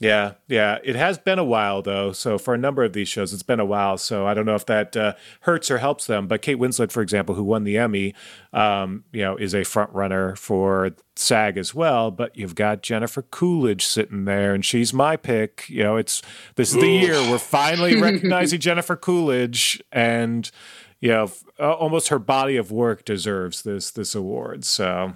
[0.00, 0.78] Yeah, yeah.
[0.84, 2.12] It has been a while though.
[2.12, 3.98] So for a number of these shows, it's been a while.
[3.98, 6.28] So I don't know if that uh, hurts or helps them.
[6.28, 8.14] But Kate Winslet, for example, who won the Emmy,
[8.52, 12.12] um, you know, is a front runner for SAG as well.
[12.12, 15.68] But you've got Jennifer Coolidge sitting there, and she's my pick.
[15.68, 16.22] You know, it's
[16.54, 20.48] this is the year we're finally recognizing Jennifer Coolidge, and
[21.00, 24.64] you know, f- uh, almost her body of work deserves this this award.
[24.64, 25.14] So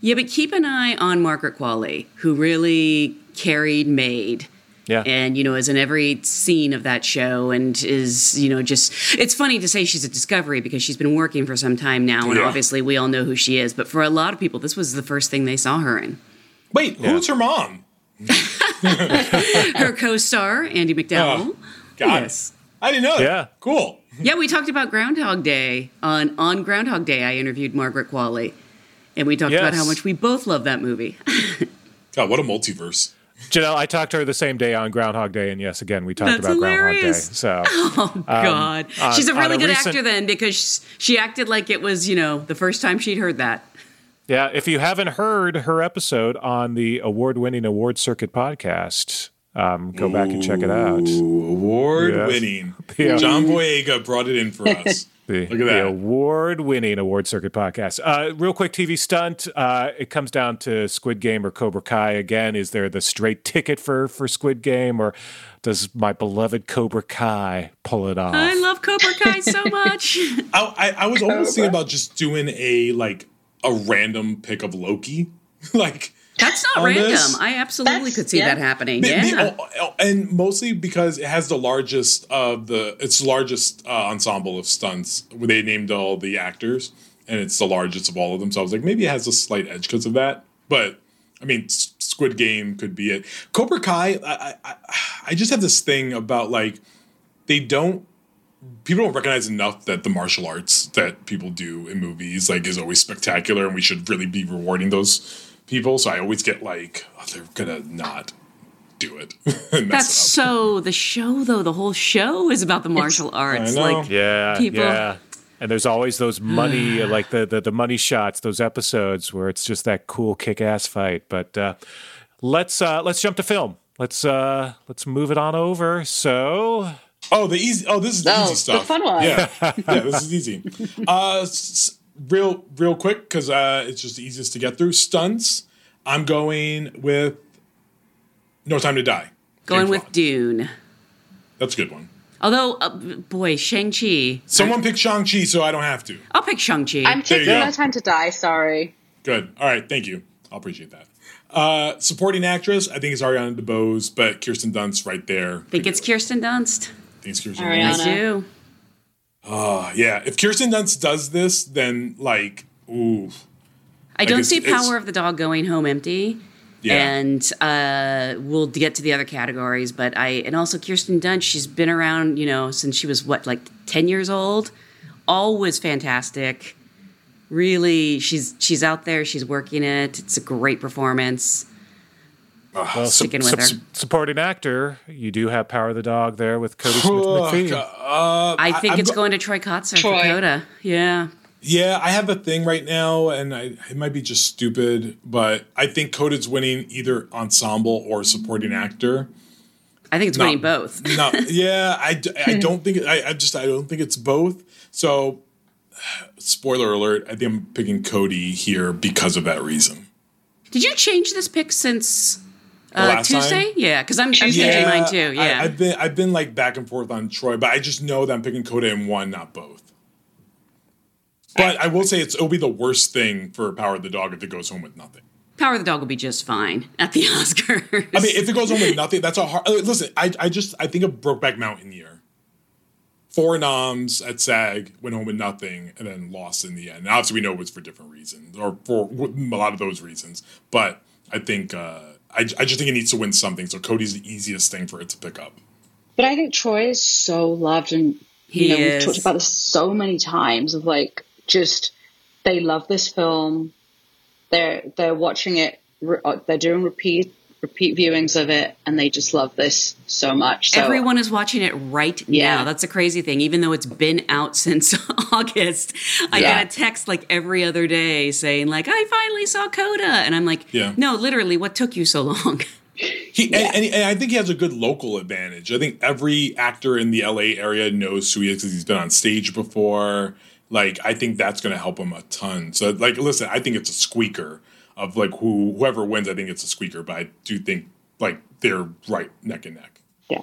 [0.00, 4.48] Yeah, but keep an eye on Margaret Qualley, who really carried Maid.
[4.86, 8.60] yeah, and you know is in every scene of that show and is you know
[8.62, 12.04] just it's funny to say she's a discovery because she's been working for some time
[12.04, 12.46] now and Yeah.
[12.46, 14.94] obviously we all know who she is but for a lot of people this was
[14.94, 16.18] the first thing they saw her in
[16.72, 17.84] Wait, who's her mom?
[19.76, 21.54] her co-star andie macdowell
[21.96, 22.56] Got yes it.
[22.82, 23.22] I didn't know that.
[23.24, 23.46] Yeah.
[23.60, 23.99] Cool.
[24.20, 28.52] yeah we talked about groundhog day on on groundhog day i interviewed margaret qualley
[29.16, 31.16] and we talked about how much we both love that movie
[32.16, 33.12] God, what a multiverse.
[33.50, 36.12] Janelle, I talked to her the same day on Groundhog Day, and yes, again, we
[36.14, 36.96] talked That's about Groundhog Day.
[36.98, 37.38] hilarious.
[37.38, 41.16] So oh, um, god on- she's a really a good recent- actor then because she
[41.16, 43.64] acted like it was you know the first time she'd heard that
[44.26, 50.08] Yeah, if you haven't heard her episode on the award-winning Award Circuit podcast, um, go
[50.08, 51.08] back and check it out.
[51.08, 52.28] Award Yes.
[52.28, 52.74] winning.
[52.98, 53.16] Yeah.
[53.16, 55.06] John Boyega brought it in for us.
[55.28, 55.86] The, Look at the that.
[55.86, 58.00] award-winning Award Circuit podcast.
[58.02, 59.46] Uh, real quick TV stunt.
[59.54, 62.56] Uh, it comes down to Squid Game or Cobra Kai again.
[62.56, 65.14] Is there the straight ticket for for Squid Game, or
[65.62, 68.34] does my beloved Cobra Kai pull it off?
[68.34, 70.18] I love Cobra Kai so much.
[70.52, 73.28] I, I, I was almost thinking about just doing a like
[73.62, 75.30] a random pick of Loki.
[75.72, 77.10] like That's not random.
[77.10, 77.36] this?
[77.38, 78.54] I absolutely That's- could see yeah.
[78.54, 79.00] that happening.
[79.00, 79.54] Be- be- Yeah.
[79.58, 83.90] oh, oh, and mostly because it has the largest of the its the largest uh,
[83.90, 85.24] ensemble of stunts.
[85.34, 86.92] Where they named all the actors,
[87.28, 88.50] and it's the largest of all of them.
[88.52, 90.44] So I was like, maybe it has a slight edge because of that.
[90.68, 91.00] But
[91.42, 93.24] I mean, S- Squid Game could be it.
[93.52, 94.74] Cobra Kai, I, I,
[95.28, 96.80] I just have this thing about like
[97.46, 98.06] they don't
[98.84, 102.76] people don't recognize enough that the martial arts that people do in movies like is
[102.76, 107.06] always spectacular and we should really be rewarding those people so i always get like
[107.18, 108.32] oh, they're gonna not
[108.98, 109.32] do it
[109.70, 111.62] That's it so the show though.
[111.62, 113.74] The whole show is about the martial arts.
[113.74, 113.80] know.
[114.00, 115.16] Like Yeah, people- yeah.
[115.58, 119.64] And there's always those money, like the, the the money shots, those episodes where it's
[119.64, 121.22] just that cool kick-ass fight.
[121.30, 121.74] But uh,
[122.42, 123.76] let's uh, let's jump to film.
[123.98, 126.04] Let's uh, let's move it on over.
[126.04, 126.90] So
[127.32, 129.22] oh the easy oh this is the Oh, easy the stuff fun one.
[129.22, 130.62] yeah yeah this is easy
[131.08, 135.64] uh s- real real quick because uh it's just the easiest to get through stunts
[136.04, 137.36] i'm going with
[138.66, 139.30] no time to die
[139.66, 140.12] going James with Wan.
[140.12, 140.68] Dune.
[141.58, 142.08] that's a good one
[142.42, 144.40] Although, uh, boy, Shang Chi.
[144.46, 147.02] someone pick shang-chi so i don't have to I'll pick Shang Chi.
[147.06, 147.64] I'm you taking go.
[147.66, 148.30] no time to die.
[148.30, 148.94] Sorry.
[149.24, 149.52] Good.
[149.60, 149.86] All right.
[149.86, 150.22] Thank you.
[150.50, 151.06] I'll appreciate that.
[151.50, 155.64] Uh, supporting actress, I think it's Ariana DeBose, but Kirsten Dunst right there.
[155.68, 156.88] think it's Kirsten Dunst.
[156.88, 157.92] I think it's Kirsten Ariana.
[157.92, 158.00] Dunst.
[158.06, 158.44] I do.
[159.44, 160.22] Uh, yeah.
[160.24, 163.30] If Kirsten Dunst does this, then like, ooh,
[164.16, 166.38] I don't see Power of the Dog going home empty.
[166.82, 166.94] Yeah.
[166.94, 171.42] And uh, we'll get to the other categories, but I and also Kirsten Dunst.
[171.42, 174.70] She's been around, you know, since she was what, like ten years old.
[175.28, 176.76] Always fantastic.
[177.50, 179.24] Really, she's she's out there.
[179.24, 180.18] She's working it.
[180.18, 181.66] It's a great performance.
[182.74, 183.76] Uh, Sticking with her.
[183.92, 187.72] supporting actor, you do have Power of the Dog there with Cody Smith McPhee.
[187.72, 190.18] uh, I think I'm it's go- going to Troy Kotsur Troy.
[190.18, 190.62] for Coda.
[190.82, 191.28] Yeah.
[191.60, 195.64] yeah, I have a thing right now, and I, it might be just stupid, but
[195.76, 199.28] I think Coda's winning either ensemble or supporting actor.
[200.12, 200.44] I think it's No.
[200.44, 201.02] winning both.
[201.16, 204.62] no, yeah, I, d- I don't think I, I just I don't think it's both.
[204.92, 205.40] So,
[206.38, 210.06] spoiler alert: I think I'm picking Kodi here because of that reason.
[210.70, 212.42] Did you change this pick since The
[212.94, 213.40] uh, last time?
[213.40, 213.72] Tuesday?
[213.76, 215.32] Yeah, because I'm, I'm changing mine too.
[215.32, 215.42] Yeah.
[215.42, 218.26] I, have been I've been like back and forth on Troy, but I just know
[218.26, 219.82] that I'm picking Coda in one, not both.
[221.56, 224.32] But I will say it's it'll be the worst thing for Power of the Dog
[224.32, 225.22] if it goes home with nothing.
[225.56, 228.08] Power of the Dog will be just fine at the Oscars.
[228.14, 229.68] I mean, if it goes home with nothing, that's a hard.
[229.68, 232.22] uh, Listen, I I just I think of Brokeback Mountain year.
[233.28, 237.00] Four noms at SAG, went home with nothing, and then lost in the end.
[237.00, 240.00] And obviously, we know it was for different reasons, or for a lot of those
[240.00, 240.42] reasons.
[240.72, 241.00] But
[241.32, 242.00] I think uh,
[242.32, 243.66] I, I just think it needs to win something.
[243.66, 245.52] So Kodi's the easiest thing for it to pick up.
[246.16, 248.14] But I think Troy is so loved, and
[248.48, 248.94] you He know is.
[249.06, 250.74] we've talked about this so many times.
[250.74, 251.92] Of like, just
[252.44, 253.72] they love this film.
[254.50, 255.80] They're they're watching it.
[256.00, 260.34] re- uh, They're doing repeat repeat viewings of it, and they just love this so
[260.34, 260.70] much.
[260.70, 262.56] So Everyone is watching it right Yeah.
[262.56, 262.64] now.
[262.64, 263.40] That's a crazy thing.
[263.42, 264.94] Even though it's been out since
[265.32, 265.94] August,
[266.32, 266.62] I Yeah.
[266.64, 270.44] get a text like every other day saying like, "I finally saw Coda," and I'm
[270.46, 270.94] like, Yeah.
[270.96, 272.62] "No, literally, what took you so long?"
[273.32, 275.72] He and, and, and I think he has a good local advantage.
[275.72, 278.98] I think every actor in the LA area knows who he is because he's been
[278.98, 280.34] on stage before.
[280.68, 282.74] Like I think that's going to help him a ton.
[282.74, 284.60] So like, listen, I think it's a squeaker
[285.00, 286.28] of like who whoever wins.
[286.28, 287.88] I think it's a squeaker, but I do think
[288.20, 290.00] like they're right neck and neck.
[290.28, 290.42] yeah.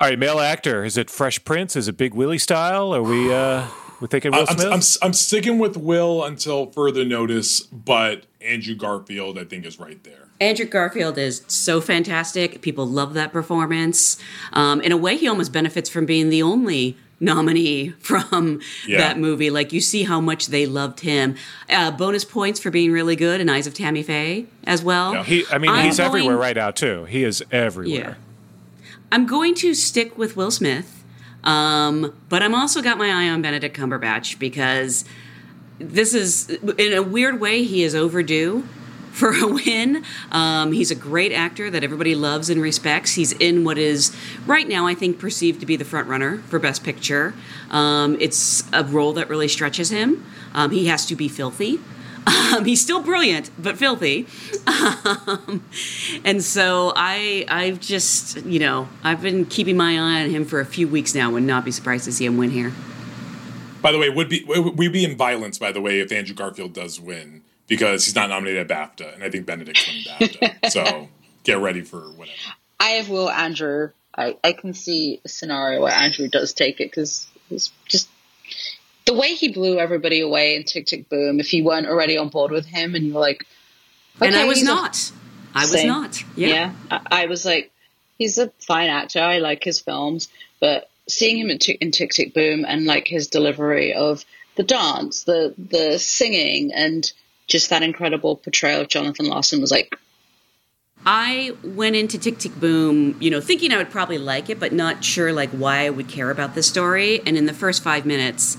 [0.00, 0.84] All right, male actor.
[0.84, 1.74] Is it Fresh Prince?
[1.74, 2.94] Is it Big Willie style?
[2.94, 3.66] Are we uh
[4.00, 4.72] we're thinking Will I'm, Smith?
[5.02, 10.02] I'm, I'm sticking with Will until further notice, but Andrew Garfield I think is right
[10.04, 10.28] there.
[10.40, 12.62] Andrew Garfield is so fantastic.
[12.62, 14.18] People love that performance.
[14.52, 18.98] Um, in a way, he almost benefits from being the only nominee from Yeah.
[18.98, 19.50] that movie.
[19.50, 21.34] Like you see how much they loved him.
[21.68, 25.14] Uh, bonus points for being really good in Eyes of Tammy Faye as well.
[25.14, 25.24] Yeah.
[25.24, 27.04] he, I mean, I'm he's going- everywhere right now too.
[27.06, 27.58] He is Yeah.
[27.58, 28.16] everywhere.
[29.10, 31.02] I'm going to stick with Will Smith,
[31.42, 35.04] um, but I'm also got my eye on Benedict Cumberbatch because
[35.78, 38.68] this is, in a weird way, he is overdue
[39.12, 40.04] for a win.
[40.32, 43.14] Um, he's a great actor that everybody loves and respects.
[43.14, 44.14] He's in what is
[44.46, 47.34] right now, I think, perceived to be the front runner for Best Picture.
[47.70, 50.24] Um, it's a role that really stretches him.
[50.54, 51.78] Um, he has to be filthy.
[52.26, 54.26] Um, he's still brilliant, but filthy.
[54.66, 55.64] Um,
[56.24, 60.60] and so I, I've just, you know, I've been keeping my eye on him for
[60.60, 61.30] a few weeks now.
[61.30, 62.72] Would not be surprised to see him win here.
[63.80, 65.58] By the way, would be we'd be in violence.
[65.58, 69.22] By the way, if Andrew Garfield does win because he's not nominated at BAFTA, and
[69.22, 70.70] I think Benedict's winning BAFTA.
[70.70, 71.08] so
[71.44, 72.36] get ready for whatever.
[72.80, 73.90] I have Will Andrew.
[74.16, 78.08] I, I can see a scenario where Andrew does take it because it's just
[79.06, 81.38] the way he blew everybody away in Tick Tick Boom.
[81.38, 83.46] If you weren't already on board with him and you're like,
[84.20, 85.12] and I was not.
[85.54, 85.86] I was Same.
[85.86, 86.22] not.
[86.36, 86.72] Yeah.
[86.90, 87.70] I, I was like,
[88.18, 89.20] he's a fine actor.
[89.20, 90.28] I like his films,
[90.60, 94.24] but seeing him in, Tick- in Tick Tick Boom and like his delivery of
[94.56, 97.10] the dance, the the singing, and
[97.48, 99.98] just that incredible portrayal of Jonathan Larson was like,
[101.04, 104.72] I went into Tick Tick Boom, you know, thinking I would probably like it, but
[104.72, 107.20] not sure like why I would care about this story.
[107.24, 108.56] And in the first five minutes,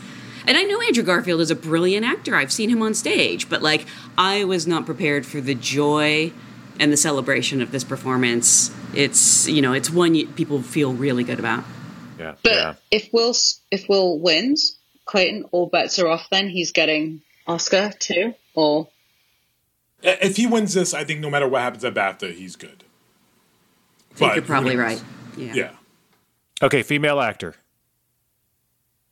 [0.47, 2.35] and I know Andrew Garfield is a brilliant actor.
[2.35, 3.85] I've seen him on stage, but like
[4.17, 6.31] I was not prepared for the joy
[6.79, 8.71] and the celebration of this performance.
[8.95, 11.65] It's you know, it's one people feel really good about.
[12.17, 12.73] Yeah, but yeah.
[12.89, 13.35] if Will
[13.69, 16.29] if Will wins, Clayton, all bets are off.
[16.31, 18.87] Then he's getting Oscar too, or
[20.01, 22.83] If he wins this, I think no matter what happens at BAFTA, he's good.
[24.11, 25.01] I think But you're probably right.
[25.37, 25.53] Yeah.
[25.53, 25.71] Yeah.
[26.61, 27.55] Okay, female actor.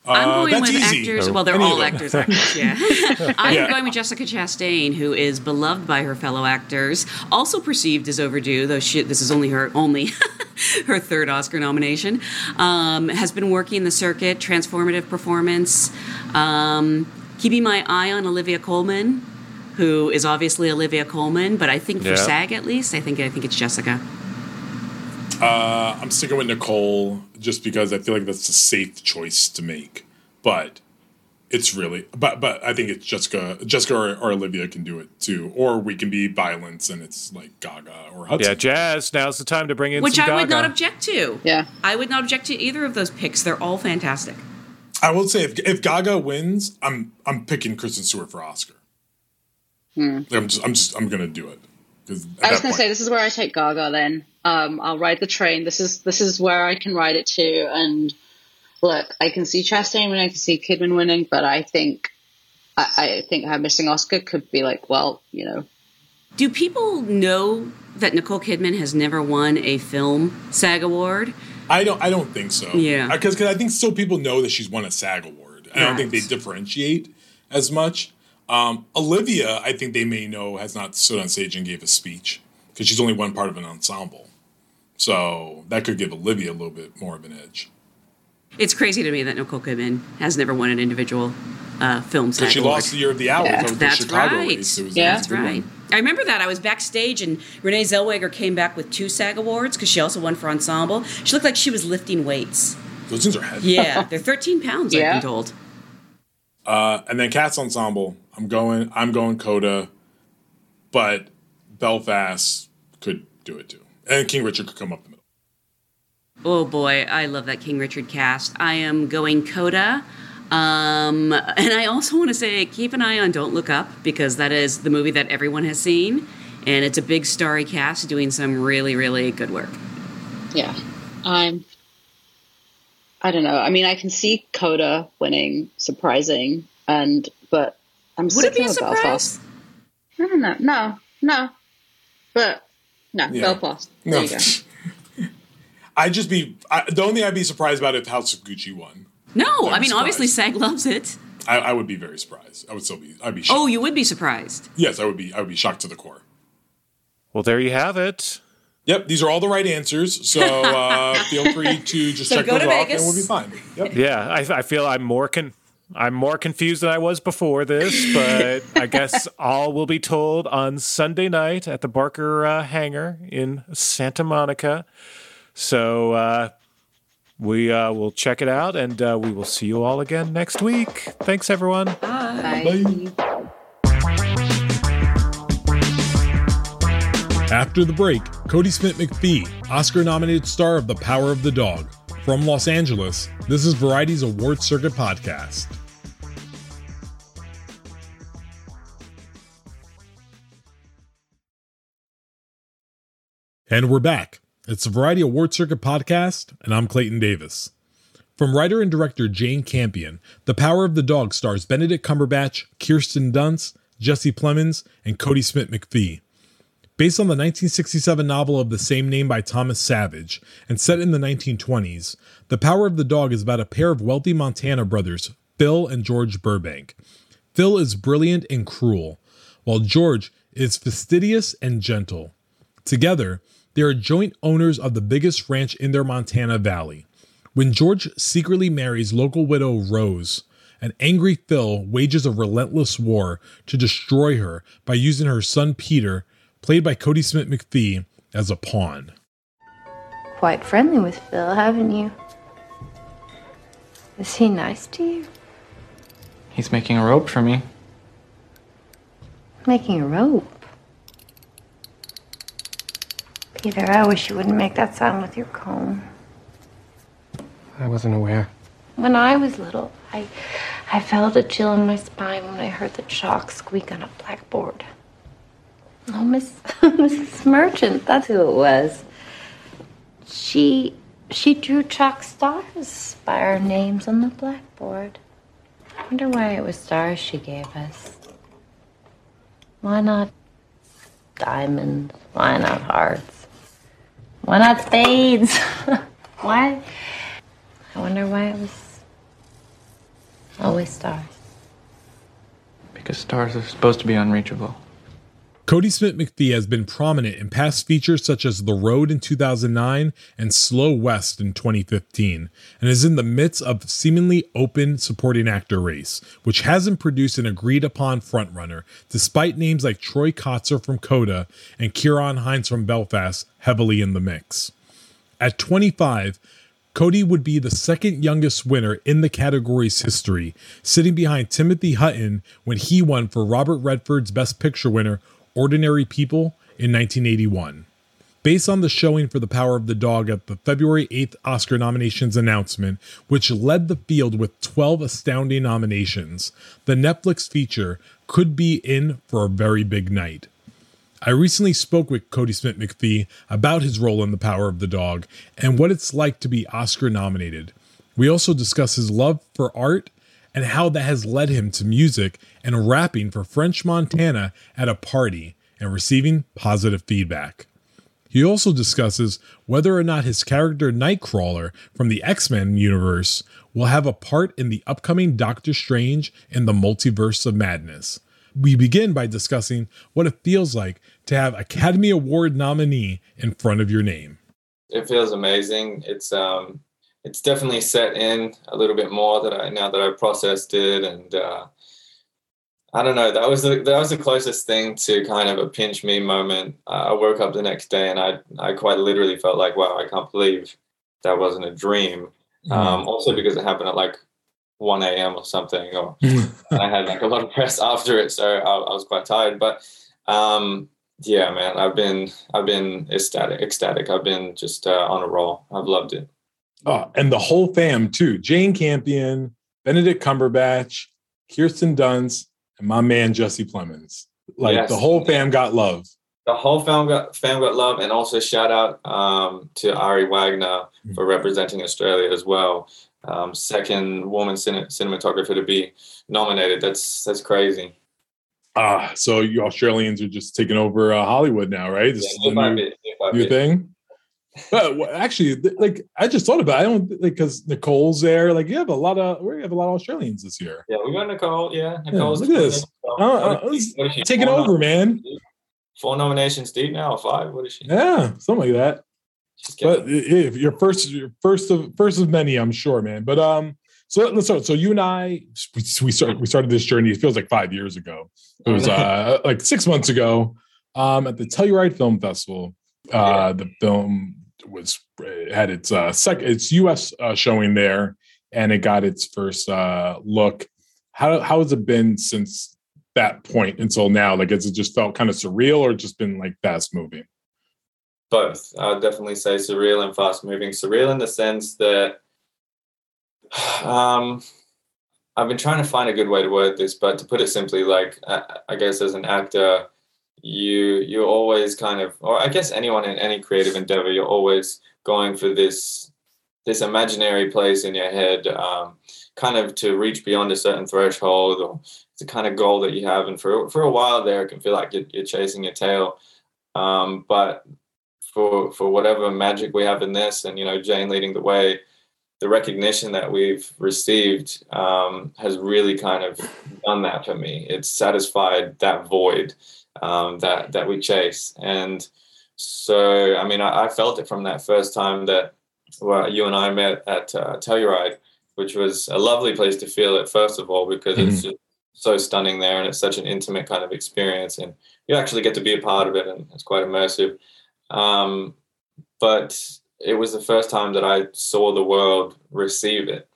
[0.05, 0.99] I'm Uh, going that's with easy.
[1.01, 1.29] actors.
[1.29, 2.15] Well, they're Any all actors.
[2.15, 2.75] actors yeah.
[3.37, 3.69] I'm Yeah.
[3.69, 8.67] going with Jessica Chastain, who is beloved by her fellow actors, also perceived as overdue,
[8.67, 10.11] though she, this is only her only
[10.87, 12.21] her third Oscar nomination.
[12.55, 15.91] Um, has been working the circuit, transformative performance.
[16.33, 19.21] Um, keeping my eye on Olivia Colman,
[19.75, 22.15] who is obviously Olivia Colman, but I think for Yeah.
[22.15, 23.99] SAG at least, I think I think it's Jessica.
[25.41, 29.61] Uh, I'm sticking with Nicole just because I feel like that's a safe choice to
[29.61, 30.05] make.
[30.41, 30.81] But
[31.51, 35.09] it's really, but but I think it's Jessica, Jessica or, or Olivia can do it
[35.19, 38.49] too, or we can be violence and it's like Gaga or Hudson.
[38.49, 39.13] Yeah, Jazz.
[39.13, 41.39] Now's the time to bring in Which some I would not object to.
[41.43, 41.65] yeah.
[41.83, 43.43] I would not object to either of those picks.
[43.43, 44.35] They're all fantastic.
[45.01, 48.73] I will say if, if Gaga wins, I'm I'm picking Kristen Stewart for Oscar.
[50.31, 51.59] I'm just I'm just I'm gonna do it.
[52.09, 53.89] I was going to say this is where I take Gaga.
[53.91, 55.65] Then um, I'll ride the train.
[55.65, 57.67] This is this is where I can ride it to.
[57.69, 58.13] And
[58.81, 62.09] look, I can see Chastain winning, I can see Kidman winning, but I think
[62.77, 65.65] I, I think her missing Oscar could be like, well, you know,
[66.37, 71.33] Do people know that Nicole Kidman has never won a film SAG award?
[71.69, 72.01] I don't.
[72.01, 72.69] I don't think so.
[72.73, 73.09] Yeah.
[73.11, 75.69] Because I think still people know that she's won a SAG award.
[75.75, 77.13] I don't think they differentiate
[77.51, 78.11] as much.
[78.49, 81.87] Um, Olivia, I think they may know, has not stood on stage and gave a
[81.87, 82.41] speech
[82.73, 84.29] because she's only one part of an ensemble.
[84.97, 87.69] So that could give Olivia a little bit more of an edge.
[88.57, 91.33] It's crazy to me that Nicole Kidman has never won an individual
[91.79, 92.73] uh, film Because she award.
[92.75, 93.45] lost the year of the owl.
[93.45, 93.61] Yeah.
[93.63, 94.47] That That's Chicago right.
[94.47, 94.77] race.
[94.79, 95.15] It was, Yeah.
[95.15, 95.63] That's right.
[95.63, 95.71] one.
[95.91, 96.41] I remember that.
[96.41, 100.19] I was backstage and Renee Zellweger came back with two SAG awards because she also
[100.19, 101.03] won for ensemble.
[101.03, 102.75] She looked like she was lifting weights.
[103.09, 103.71] Those things are heavy.
[103.73, 105.53] Yeah, they're 13 pounds, I've been told.
[106.65, 108.17] Uh, and then Cats Ensemble.
[108.35, 108.91] I'm going.
[108.93, 109.89] I'm going Coda,
[110.91, 111.29] but
[111.69, 112.69] Belfast
[112.99, 115.23] could do it too, and King Richard could come up the middle.
[116.43, 118.53] Oh boy, I love that King Richard cast.
[118.59, 120.03] I am going Coda.
[120.51, 124.37] Um, and I also want to say keep an eye on Don't Look Up because
[124.37, 126.27] that is the movie that everyone has seen.
[126.65, 129.69] And it's a big starry cast doing some really, really good work.
[130.53, 130.73] Yeah.
[131.23, 131.65] I'm.
[133.21, 133.57] I don't know.
[133.57, 137.77] I mean, I can see Coda winning, surprising, and but
[138.17, 139.01] I'm Would it be a surprise?
[139.01, 139.41] Belfast.
[140.19, 140.55] I don't know.
[140.59, 141.49] No, no,
[142.33, 142.63] but
[143.13, 143.41] no, Yeah.
[143.41, 143.89] Belfast.
[144.03, 144.37] There you go.
[145.97, 148.73] I'd just be I, the only thing I'd be surprised about if House of Gucci
[148.73, 149.06] won.
[149.37, 150.27] No, I'm I mean, obviously.
[150.27, 151.17] SAG loves it.
[151.47, 152.69] I, I would be very surprised.
[152.69, 153.15] I would still be.
[153.23, 153.57] I'd be shocked.
[153.59, 154.69] Oh, you would be surprised.
[154.75, 155.33] yes, I would be.
[155.33, 156.21] I would be shocked to the core.
[157.33, 158.41] Well, there you have it.
[158.85, 160.29] Yep, these are all the right answers.
[160.29, 163.51] So uh, feel free to just So check those to off, and we'll be fine.
[163.75, 163.95] Yep.
[163.95, 165.53] Yeah, I, I feel I'm more con-
[165.93, 170.47] I'm more confused than I was before this, but I guess all will be told
[170.47, 174.85] on Sunday night at the Barker uh, Hangar in Santa Monica.
[175.53, 176.49] So uh,
[177.39, 180.61] we uh, will check it out, and uh, we will see you all again next
[180.61, 181.13] week.
[181.21, 181.85] Thanks, everyone.
[182.01, 183.11] Bye.
[187.49, 191.89] After the break, Kodi Smit-McPhee, Oscar nominated star of The Power of the Dog.
[192.23, 195.73] From Los Angeles, this is Variety's Award Circuit podcast.
[203.69, 204.41] And we're back.
[204.69, 207.71] It's the Variety Award Circuit podcast, and I'm Clayton Davis.
[208.35, 213.31] From writer and director Jane Campion, The Power of the Dog stars Benedict Cumberbatch, Kirsten
[213.31, 216.19] Dunst, Jesse Plemons, and Kodi Smit-McPhee.
[216.97, 221.11] Based on the 1967 novel of the same name by Thomas Savage and set in
[221.11, 222.17] the 1920s,
[222.49, 226.03] The Power of the Dog is about a pair of wealthy Montana brothers, Phil and
[226.03, 226.93] George Burbank.
[227.53, 229.21] Phil is brilliant and cruel,
[229.63, 232.33] while George is fastidious and gentle.
[232.83, 233.41] Together,
[233.77, 237.05] they are joint owners of the biggest ranch in their Montana valley.
[237.53, 240.45] When George secretly marries local widow Rose,
[240.81, 246.25] an angry Phil wages a relentless war to destroy her by using her son Peter,
[246.63, 249.11] played by Kodi Smit-McPhee, as a pawn.
[250.37, 252.11] Quite friendly with Phil, haven't you?
[254.17, 255.27] Is he nice to you?
[256.49, 257.61] He's making a rope for me.
[259.67, 260.56] Making a rope.
[263.67, 266.01] Peter, I wish you wouldn't make that sound with your comb.
[267.77, 268.47] I wasn't aware.
[268.95, 270.25] When I was little, I,
[270.93, 274.09] I felt a chill in my spine when I heard the chalk squeak on a
[274.19, 274.85] blackboard.
[276.13, 276.51] Oh, Miss
[276.81, 277.45] Mrs.
[277.45, 279.03] Merchant, that's who it was.
[280.25, 280.93] She
[281.29, 285.19] she drew chalk stars by our names on the blackboard.
[285.97, 288.15] I wonder why it was stars she gave us.
[289.81, 290.31] Why not
[291.35, 292.15] diamonds?
[292.31, 293.36] Why not hearts?
[294.47, 295.57] Why not spades?
[296.39, 296.81] why?
[297.93, 298.99] I wonder why it was
[300.57, 301.25] always stars.
[302.93, 304.73] Because stars are supposed to be unreachable.
[305.67, 310.13] Cody Smith McPhee has been prominent in past features such as The Road in 2009
[310.37, 312.49] and Slow West in 2015,
[312.79, 317.45] and is in the midst of seemingly open supporting actor race, which hasn't produced an
[317.45, 321.47] agreed upon frontrunner, despite names like Troy Kotsur from Coda
[321.77, 324.71] and Ciarán Hinds from Belfast heavily in the mix.
[325.41, 326.39] At 25,
[326.95, 332.41] Kodi would be the second youngest winner in the category's history, sitting behind Timothy Hutton
[332.63, 335.19] when he won for Robert Redford's Best Picture winner,
[335.57, 337.85] Ordinary People, in 1981.
[338.43, 341.77] Based on the showing for The Power of the Dog at the February 8th Oscar
[341.77, 346.51] nominations announcement, which led the field with 12 astounding nominations,
[346.85, 350.47] the Netflix feature could be in for a very big night.
[351.23, 355.25] I recently spoke with Kodi Smit-McPhee about his role in The Power of the Dog
[355.57, 357.73] and what it's like to be Oscar nominated.
[358.15, 360.11] We also discuss his love for art
[360.53, 364.95] and how that has led him to music and rapping for French Montana at a
[364.95, 367.67] party and receiving positive feedback.
[368.29, 373.43] He also discusses whether or not his character Nightcrawler from the X Men universe
[373.73, 378.19] will have a part in the upcoming Doctor Strange and the Multiverse of Madness.
[378.59, 383.81] We begin by discussing what it feels like to have Academy Award nominee in front
[383.81, 384.39] of your name.
[384.89, 386.03] It feels amazing.
[386.07, 386.79] It's um,
[387.27, 391.03] it's definitely set in a little bit more that I now that I've processed it,
[391.03, 391.67] and uh,
[392.93, 393.31] I don't know.
[393.31, 396.75] That was the that was the closest thing to kind of a pinch me moment.
[396.87, 399.97] Uh, I woke up the next day and I I quite literally felt like, wow,
[399.97, 400.75] I can't believe
[401.23, 402.29] that wasn't a dream.
[402.65, 402.71] Mm.
[402.71, 404.17] Um, also because it happened at like
[404.79, 405.35] 1 a.m.
[405.35, 406.15] or something, or
[406.71, 409.59] I had like a lot of press after it, so I, I was quite tired.
[409.59, 409.85] But
[410.27, 410.87] um,
[411.19, 414.09] yeah, man, I've been I've been ecstatic, ecstatic.
[414.09, 415.65] I've been just uh, on a roll.
[415.71, 416.29] I've loved it.
[416.85, 418.37] Oh, and the whole fam too.
[418.37, 421.05] Jane Campion, Benedict Cumberbatch,
[421.53, 422.45] Kirsten Dunst,
[422.79, 424.25] and my man Jesse Plemons.
[424.57, 424.89] Like yes.
[424.89, 426.05] the whole fam got love.
[426.45, 430.59] The whole fam got fam got love, and also shout out um, to Ari Wegner
[430.61, 431.13] mm-hmm.
[431.13, 432.89] for representing Australia as well.
[433.25, 435.91] Um, second woman cin- cinematographer to be
[436.29, 436.79] nominated.
[436.79, 437.99] That's that's crazy.
[438.77, 442.13] Ah, so you Australians are just taking over uh, Hollywood now, right?
[442.13, 442.91] This yeah, is the new,
[443.33, 443.95] new thing
[444.71, 446.79] but actually, like I just thought about, it.
[446.79, 448.53] I don't like because Nicole's there.
[448.53, 450.85] Like you have a lot of we have a lot of Australians this year.
[450.89, 451.75] Yeah, we got Nicole.
[451.75, 452.85] Yeah, Nicole's yeah, look at this.
[453.19, 455.23] Uh, uh, taking over, man.
[455.99, 457.51] Four nominations deep now, or five?
[457.51, 457.85] What is she?
[457.85, 459.03] Yeah, something like that.
[459.81, 463.23] But if you're first, you're first of first of many, I'm sure, man.
[463.23, 463.77] But um,
[464.07, 464.65] so let's start.
[464.65, 465.41] So you and I,
[465.75, 467.11] we, we started we started this journey.
[467.11, 468.29] It feels like five years ago.
[468.65, 470.55] It was uh like six months ago,
[470.95, 472.75] um, at the Telluride Film Festival.
[473.13, 473.53] Uh, yeah.
[473.53, 474.35] the film
[474.69, 474.99] was
[475.53, 478.15] had its uh sec- its US uh, showing there
[478.51, 480.67] and it got its first uh look.
[481.11, 482.77] How how has it been since
[483.15, 484.35] that point until now?
[484.35, 487.23] Like has it just felt kind of surreal or just been like fast moving?
[488.29, 488.73] Both.
[488.77, 490.71] I would definitely say surreal and fast moving.
[490.71, 492.17] Surreal in the sense that
[493.83, 494.41] um
[495.35, 497.47] i've been trying to find a good way to word this but to put it
[497.47, 499.87] simply like i, I guess as an actor
[500.41, 504.81] you you always kind of or i guess anyone in any creative endeavor you're always
[505.03, 506.11] going for this
[506.67, 508.97] this imaginary place in your head um,
[509.35, 512.93] kind of to reach beyond a certain threshold or it's a kind of goal that
[512.93, 513.27] you have.
[513.27, 516.17] And for for a while there it can feel like you're, you're chasing your tail.
[516.75, 517.65] Um, but
[518.33, 521.79] for for whatever magic we have in this and you know jane leading the way
[522.39, 526.37] the recognition that we've received um, has really kind of
[526.85, 527.65] done that for me.
[527.67, 529.55] It's satisfied that void
[530.01, 531.53] um, that that we chase.
[531.61, 532.07] And
[532.55, 535.53] so, I mean, I, I, felt it from that first time that
[536.01, 538.17] well, you and I met at uh, Telluride,
[538.55, 540.29] which was a lovely place to feel it.
[540.29, 541.29] First of all, because mm-hmm.
[541.29, 541.57] it's just
[541.93, 544.73] so stunning there, and it's such an intimate kind of experience, and
[545.07, 547.37] you actually get to be a part of it, and it's quite immersive.
[547.89, 548.53] Um,
[549.19, 549.59] but
[549.99, 553.29] it was the first time that I saw the world receive it,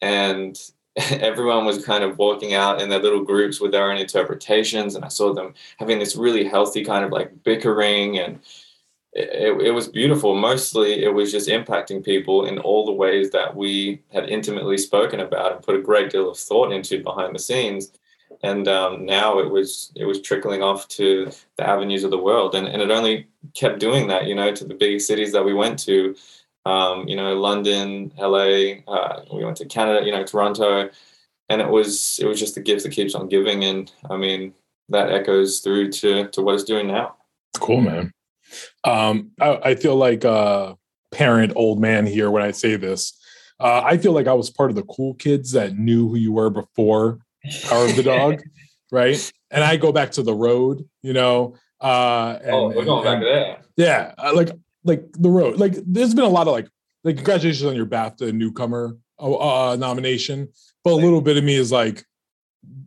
[0.00, 0.58] and
[1.10, 5.04] everyone was kind of walking out in their little groups with their own interpretations and
[5.04, 8.40] i saw them having this really healthy kind of like bickering and
[9.12, 10.34] it, it, was beautiful.
[10.34, 15.20] Mostly it was just impacting people in all the ways that we had intimately spoken
[15.20, 17.92] about and put a great deal of thought into behind the scenes.
[18.42, 22.54] And um, now it was it was trickling off to the avenues of the world
[22.54, 25.54] and, and it only kept doing that you know to the big cities that we
[25.54, 26.14] went to
[26.64, 28.80] um, you know, London, LA.
[28.86, 30.90] Uh, we went to Canada, you know, Toronto,
[31.48, 33.64] and it was it was just the gift that keeps on giving.
[33.64, 34.54] And I mean,
[34.88, 37.16] that echoes through to to what it's doing now.
[37.58, 38.12] Cool, man.
[38.84, 40.76] Um, I, I feel like a
[41.10, 43.14] parent, old man here when I say this.
[43.60, 46.32] Uh, I feel like I was part of the cool kids that knew who you
[46.32, 47.18] were before
[47.64, 48.40] Power of the Dog,
[48.92, 49.32] right?
[49.50, 51.56] And I go back to the road, you know.
[51.80, 53.58] Uh, and, oh, we're going and, back there.
[53.76, 54.50] Yeah, like
[54.84, 55.58] like the road.
[55.58, 56.68] Like there's been a lot of like
[57.04, 60.48] like congratulations on your BAFTA newcomer uh, uh, nomination,
[60.84, 62.04] but a little bit of me is like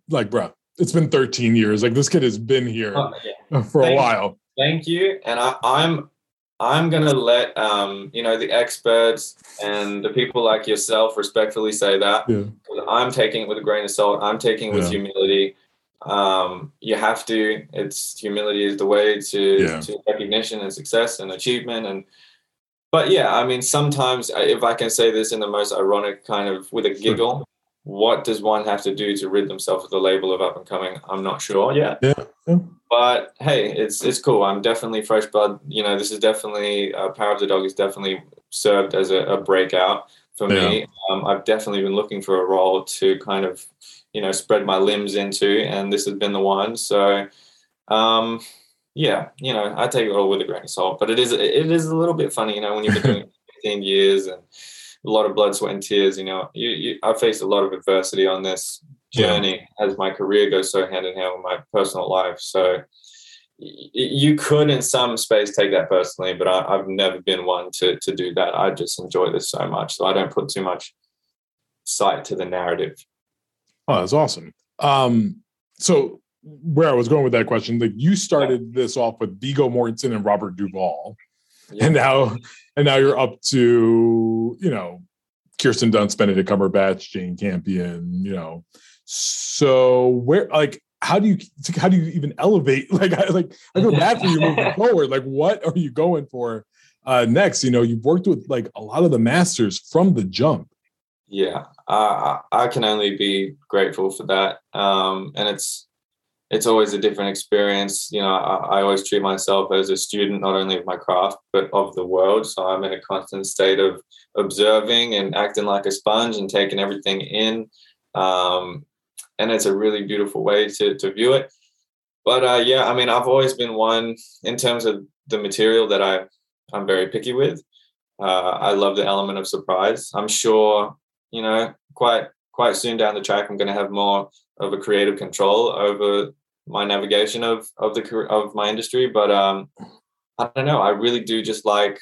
[0.09, 1.83] like bro, it's been 13 years.
[1.83, 3.61] Like this kid has been here oh, yeah.
[3.63, 4.37] for thank a while.
[4.57, 4.63] You.
[4.63, 6.09] Thank you, and I, I'm
[6.59, 11.97] I'm gonna let um, you know the experts and the people like yourself respectfully say
[11.97, 12.29] that.
[12.29, 12.43] Yeah.
[12.87, 14.21] I'm taking it with a grain of salt.
[14.21, 14.99] I'm taking it with yeah.
[14.99, 15.55] humility
[16.03, 19.79] um, you have to it's humility is the way to, yeah.
[19.81, 22.03] to recognition and success and achievement and
[22.91, 26.49] but yeah i mean sometimes if i can say this in the most ironic kind
[26.49, 27.45] of with a giggle sure.
[27.83, 30.65] what does one have to do to rid themselves of the label of up and
[30.65, 32.13] coming i'm not sure yet yeah.
[32.47, 32.57] yeah.
[32.89, 37.09] but hey it's it's cool i'm definitely fresh blood you know this is definitely uh,
[37.09, 40.67] power of the dog is definitely served as a, a breakout for yeah.
[40.67, 43.65] me um, i've definitely been looking for a role to kind of
[44.13, 46.75] you know spread my limbs into, and this has been the one.
[46.75, 47.27] So,
[47.87, 48.41] um,
[48.93, 50.99] yeah, you know, I take it all with a grain of salt.
[50.99, 53.23] But it is it is a little bit funny, you know, when you've been doing
[53.23, 53.31] it
[53.63, 54.41] 15 years and
[55.05, 56.17] a lot of blood, sweat, and tears.
[56.17, 58.83] You know, you, you I've faced a lot of adversity on this
[59.13, 59.85] journey yeah.
[59.85, 62.39] as my career goes so hand in hand with my personal life.
[62.39, 62.83] So
[63.63, 67.97] you could in some space take that personally, but I, have never been one to
[67.99, 68.55] to do that.
[68.55, 70.95] I just enjoy this so much, so I don't put too much
[71.83, 72.95] sight to the narrative.
[73.91, 74.53] Oh, that's awesome.
[74.79, 75.37] Um,
[75.77, 79.69] so where I was going with that question, like you started this off with Viggo
[79.69, 81.15] Mortensen and Robert Duvall,
[81.71, 81.85] yeah.
[81.85, 82.35] and now
[82.75, 85.01] and now you're up to you know
[85.61, 88.63] Kirsten Dunst, Benedict Cumberbatch, Jane Campion, you know.
[89.05, 91.37] So where like how do you
[91.75, 95.09] how do you even elevate like I, like I feel bad for you moving forward
[95.09, 96.65] like what are you going for
[97.05, 100.23] uh next you know you've worked with like a lot of the masters from the
[100.23, 100.69] jump
[101.27, 105.87] yeah i i can only be grateful for that um and it's
[106.49, 110.41] it's always a different experience you know I, I always treat myself as a student
[110.41, 113.79] not only of my craft but of the world so i'm in a constant state
[113.79, 114.01] of
[114.37, 117.69] observing and acting like a sponge and taking everything in
[118.15, 118.85] um
[119.41, 121.51] and it's a really beautiful way to to view it.
[122.23, 126.01] But uh, yeah, I mean, I've always been one in terms of the material that
[126.01, 126.25] I
[126.73, 127.61] I'm very picky with.
[128.21, 130.11] Uh, I love the element of surprise.
[130.13, 130.95] I'm sure
[131.31, 134.29] you know quite quite soon down the track, I'm going to have more
[134.59, 136.31] of a creative control over
[136.67, 139.07] my navigation of of the of my industry.
[139.07, 139.69] But um,
[140.37, 140.81] I don't know.
[140.81, 141.99] I really do just like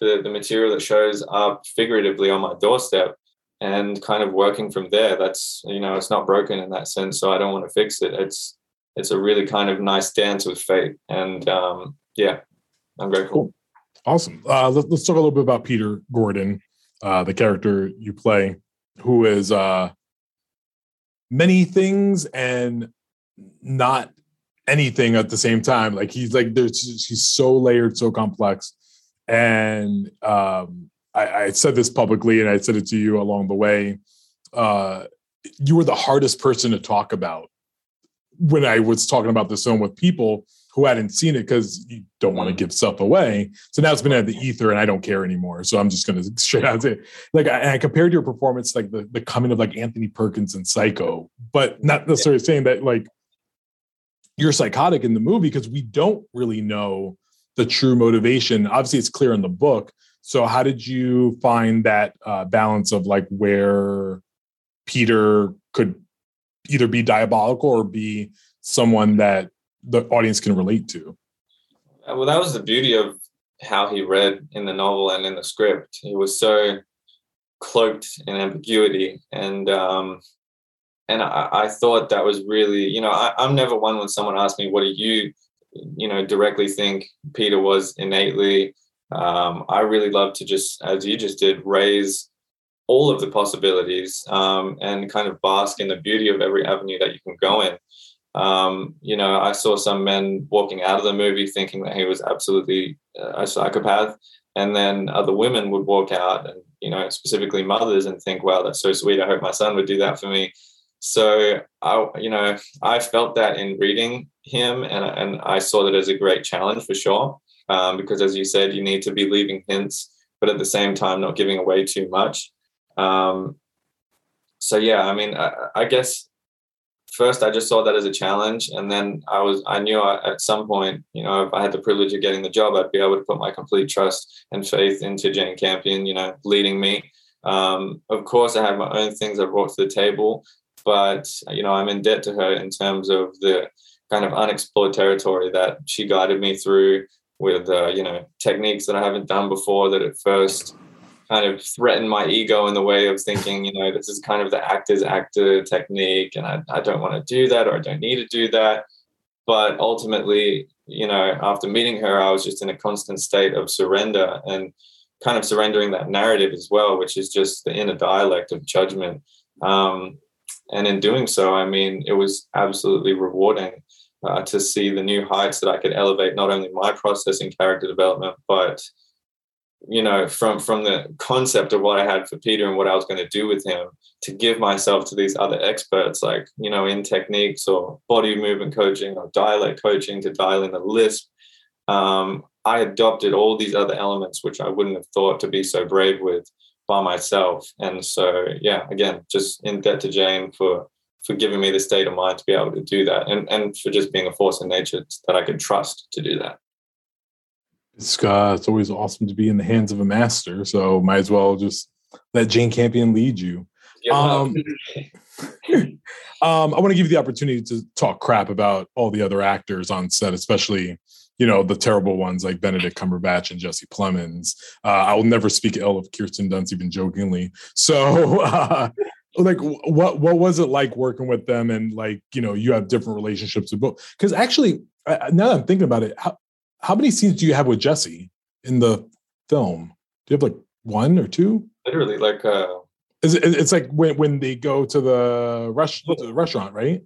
[0.00, 3.16] the the material that shows up figuratively on my doorstep
[3.60, 5.16] and kind of working from there.
[5.16, 8.02] That's you know, it's not broken in that sense, so I don't want to fix
[8.02, 8.14] it.
[8.14, 8.58] It's
[8.96, 12.40] it's a really kind of nice dance with fate, and um, yeah,
[12.98, 13.32] I'm grateful.
[13.32, 13.54] Cool.
[14.04, 14.42] Awesome.
[14.48, 16.60] Uh, let, us talk a little bit about Peter Gordon,
[17.02, 18.56] uh, the character you play,
[19.00, 19.90] who is uh,
[21.30, 22.88] many things and
[23.60, 24.10] not
[24.68, 25.94] anything at the same time.
[25.94, 28.72] Like he's like there's he's so layered, so complex,
[29.26, 33.54] and um, I, I, said this publicly and I said it to you along the
[33.54, 33.98] way.
[34.52, 35.04] Uh,
[35.58, 37.50] you were the hardest person to talk about
[38.38, 42.02] when I was talking about this film with people who hadn't seen it because you
[42.18, 42.58] don't want to mm.
[42.58, 43.50] give stuff away.
[43.72, 45.64] So now it's been at the ether and I don't care anymore.
[45.64, 46.98] So I'm just going to straight out say,
[47.32, 50.66] like, I, I, compared your performance like the, the coming of like Anthony Perkins and
[50.66, 52.46] Psycho, but not necessarily yeah.
[52.46, 53.06] saying that like
[54.36, 57.18] you're psychotic in the movie because we don't really know
[57.56, 58.66] the true motivation.
[58.66, 59.92] Obviously, it's clear in the book,
[60.22, 64.22] so how did you find that uh, balance of like where
[64.86, 65.96] Peter could
[66.68, 69.50] either be diabolical or be someone that
[69.82, 71.16] the audience can relate to?
[72.06, 73.16] Uh, well, that was the beauty of
[73.60, 75.98] how he read in the novel and in the script.
[76.02, 76.78] He was so
[77.60, 80.20] cloaked in ambiguity, and um,
[81.08, 84.38] and I, I thought that was really, you know, I, I'm never one when someone
[84.38, 85.32] asks me, "What do you,
[85.96, 88.74] you know, directly think Peter was innately?"
[89.14, 92.30] um, I really love to just, as you just did, raise
[92.86, 96.98] all of the possibilities um, and kind of bask in the beauty of every avenue
[96.98, 97.76] that you can go in.
[98.34, 102.04] Um, you know, I saw some men walking out of the movie thinking that he
[102.04, 104.16] was absolutely a psychopath,
[104.56, 108.62] and then other women would walk out and you know, specifically mothers, and think, "Wow,
[108.62, 109.20] that's so sweet.
[109.20, 110.52] I hope my son would do that for me."
[110.98, 115.94] So I, you know, I felt that in reading him, and and I saw that
[115.94, 119.28] as a great challenge for sure um, because as you said, you need to be
[119.28, 120.10] leaving hints,
[120.40, 122.52] but at the same time, not giving away too much.
[122.96, 123.56] Um,
[124.58, 126.28] so yeah, I mean, I, I, guess
[127.12, 130.32] first I just saw that as a challenge, and then I was I knew I,
[130.32, 132.92] at some point, you know, if I had the privilege of getting the job, I'd
[132.92, 136.80] be able to put my complete trust and faith into Jane Campion, you know, leading
[136.80, 137.10] me.
[137.44, 140.44] Um, of course, I have my own things I brought to the table,
[140.84, 143.68] but you know, I'm in debt to her in terms of the
[144.10, 147.06] kind of unexplored territory that she guided me through
[147.38, 150.76] with uh, you know techniques that I haven't done before that at first
[151.32, 154.42] kind of threatened my ego in the way of thinking you know this is kind
[154.42, 157.80] of the actor's actor technique and I, I don't want to do that or I
[157.80, 158.84] don't need to do that.
[159.46, 163.70] But ultimately you know after meeting her I was just in a constant state of
[163.70, 164.74] surrender and
[165.24, 169.22] kind of surrendering that narrative as well which is just the inner dialect of judgment.
[169.62, 170.18] Um,
[170.70, 173.72] and in doing so I mean it was absolutely rewarding
[174.22, 177.50] uh, to see the new heights that I could elevate not only my process in
[177.50, 178.82] character development, but
[179.88, 182.94] you know, from from the concept of what I had for Peter and what I
[182.94, 183.88] was going to do with him,
[184.22, 188.74] to give myself to these other experts, like you know, in techniques or body movement
[188.74, 191.28] coaching or dialect coaching to dial in the lisp.
[191.88, 195.84] Um, I adopted all these other elements which I wouldn't have thought to be so
[195.84, 196.48] brave with
[196.86, 197.68] by myself.
[197.80, 200.88] And so, yeah, again, just in debt to Jane for
[201.24, 203.76] for giving me the state of mind to be able to do that, and and
[203.78, 206.58] for just being a force in nature that I could trust to do that.
[207.96, 210.64] It's uh, it's always awesome to be in the hands of a master.
[210.64, 211.90] So might as well just
[212.34, 213.66] let Jane Campion lead you.
[214.02, 214.54] Yeah, Um,
[216.42, 219.42] um, I want to give you the opportunity to talk crap about all the other
[219.42, 220.98] actors on set, especially
[221.38, 224.56] you know the terrible ones like Benedict Cumberbatch and Jesse Plemons.
[224.84, 227.52] Uh, I will never speak ill of Kirsten Dunst, even jokingly.
[227.74, 228.88] So, uh,
[229.36, 231.70] like, what what was it like working with them?
[231.70, 234.14] And like, you know, you have different relationships with both.
[234.18, 236.38] Because actually, now that I'm thinking about it, how
[236.82, 238.30] how many scenes do you have with Jesse
[238.64, 239.08] in the
[239.48, 239.92] film?
[240.26, 241.66] Do you have like one or two?
[241.86, 242.68] literally like uh,
[243.22, 247.02] Is it, it's like when when they go to the, rush, to the restaurant, right?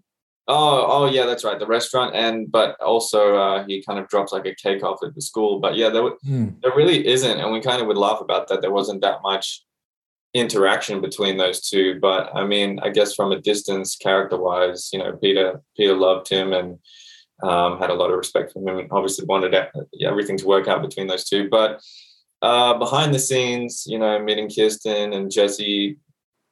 [0.48, 1.58] Oh, oh yeah, that's right.
[1.58, 5.14] The restaurant, and but also uh, he kind of drops like a cake off at
[5.14, 5.58] the school.
[5.60, 6.48] But yeah, there, Hmm.
[6.62, 8.60] there really isn't, and we kind of would laugh about that.
[8.60, 9.64] There wasn't that much
[10.34, 11.98] interaction between those two.
[12.00, 16.52] But I mean, I guess from a distance, character-wise, you know, Peter Peter loved him
[16.52, 16.78] and
[17.42, 19.54] um, had a lot of respect for him, and obviously wanted
[20.02, 21.48] everything to work out between those two.
[21.48, 21.80] But
[22.42, 25.98] uh, behind the scenes, you know, meeting Kirsten and Jesse,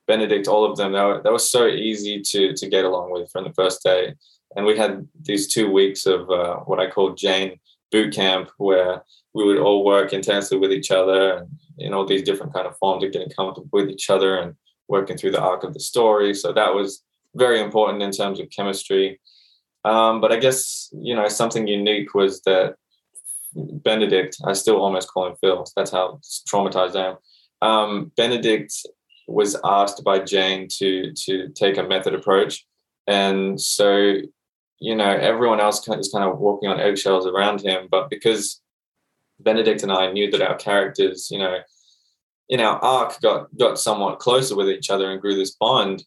[0.07, 3.45] Benedict, all of them, they were, were so easy to to get along with from
[3.45, 4.14] the first day.
[4.57, 7.59] And we had these two weeks of uh, what I call Jane
[7.91, 9.03] boot camp, where
[9.35, 12.76] we would all work intensely with each other and in all these different kind of
[12.78, 14.55] forms of getting comfortable with each other and
[14.89, 16.35] working through the arc of the story.
[16.35, 17.03] So that was
[17.35, 19.20] very important in terms of chemistry.
[19.85, 22.76] Um, but I guess you know something unique was that
[23.55, 25.64] Benedict, I still almost call him Phil.
[25.76, 27.16] That's how traumatized I am.
[27.62, 28.74] Um, Benedict
[29.26, 32.66] was asked by Jane to to take a method approach,
[33.07, 34.16] and so
[34.80, 37.89] you know everyone else is kind of walking on eggshells around him.
[37.91, 38.61] But because
[39.41, 41.59] Benedict and I knew that our characters, you know,
[42.49, 46.05] in our arc got got somewhat closer with each other and grew this bond.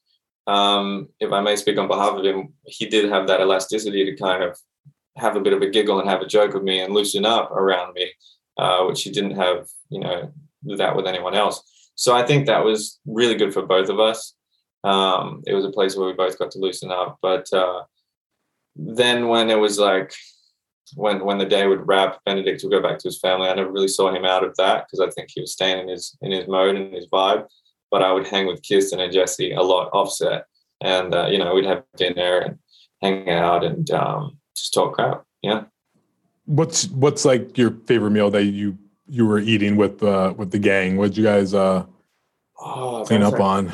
[0.47, 4.15] Um, if I may speak on behalf of him, he did have that elasticity to
[4.15, 4.57] kind of
[5.17, 7.51] have a bit of a giggle and have a joke with me and loosen up
[7.51, 8.11] around me,
[8.57, 10.31] uh, which he didn't have, you know,
[10.77, 11.91] that with anyone else.
[11.95, 14.33] So I think that was really good for both of us.
[14.83, 17.17] Um, it was a place where we both got to loosen up.
[17.21, 17.83] But uh,
[18.75, 20.13] then when it was like
[20.95, 23.49] when when the day would wrap, Benedict would go back to his family.
[23.49, 25.87] I never really saw him out of that because I think he was staying in
[25.89, 27.47] his in his mode and his vibe.
[27.89, 30.45] But I would hang with Kirsten and Jesse a lot offset,
[30.81, 32.59] and uh, you know we'd have dinner and
[33.01, 35.23] hang out and um, just talk crap.
[35.41, 35.65] Yeah.
[36.45, 38.77] What's what's like your favorite meal that you
[39.07, 40.97] you were eating with uh with the gang?
[40.97, 41.85] What'd you guys uh
[42.59, 43.71] Oh, clean up on?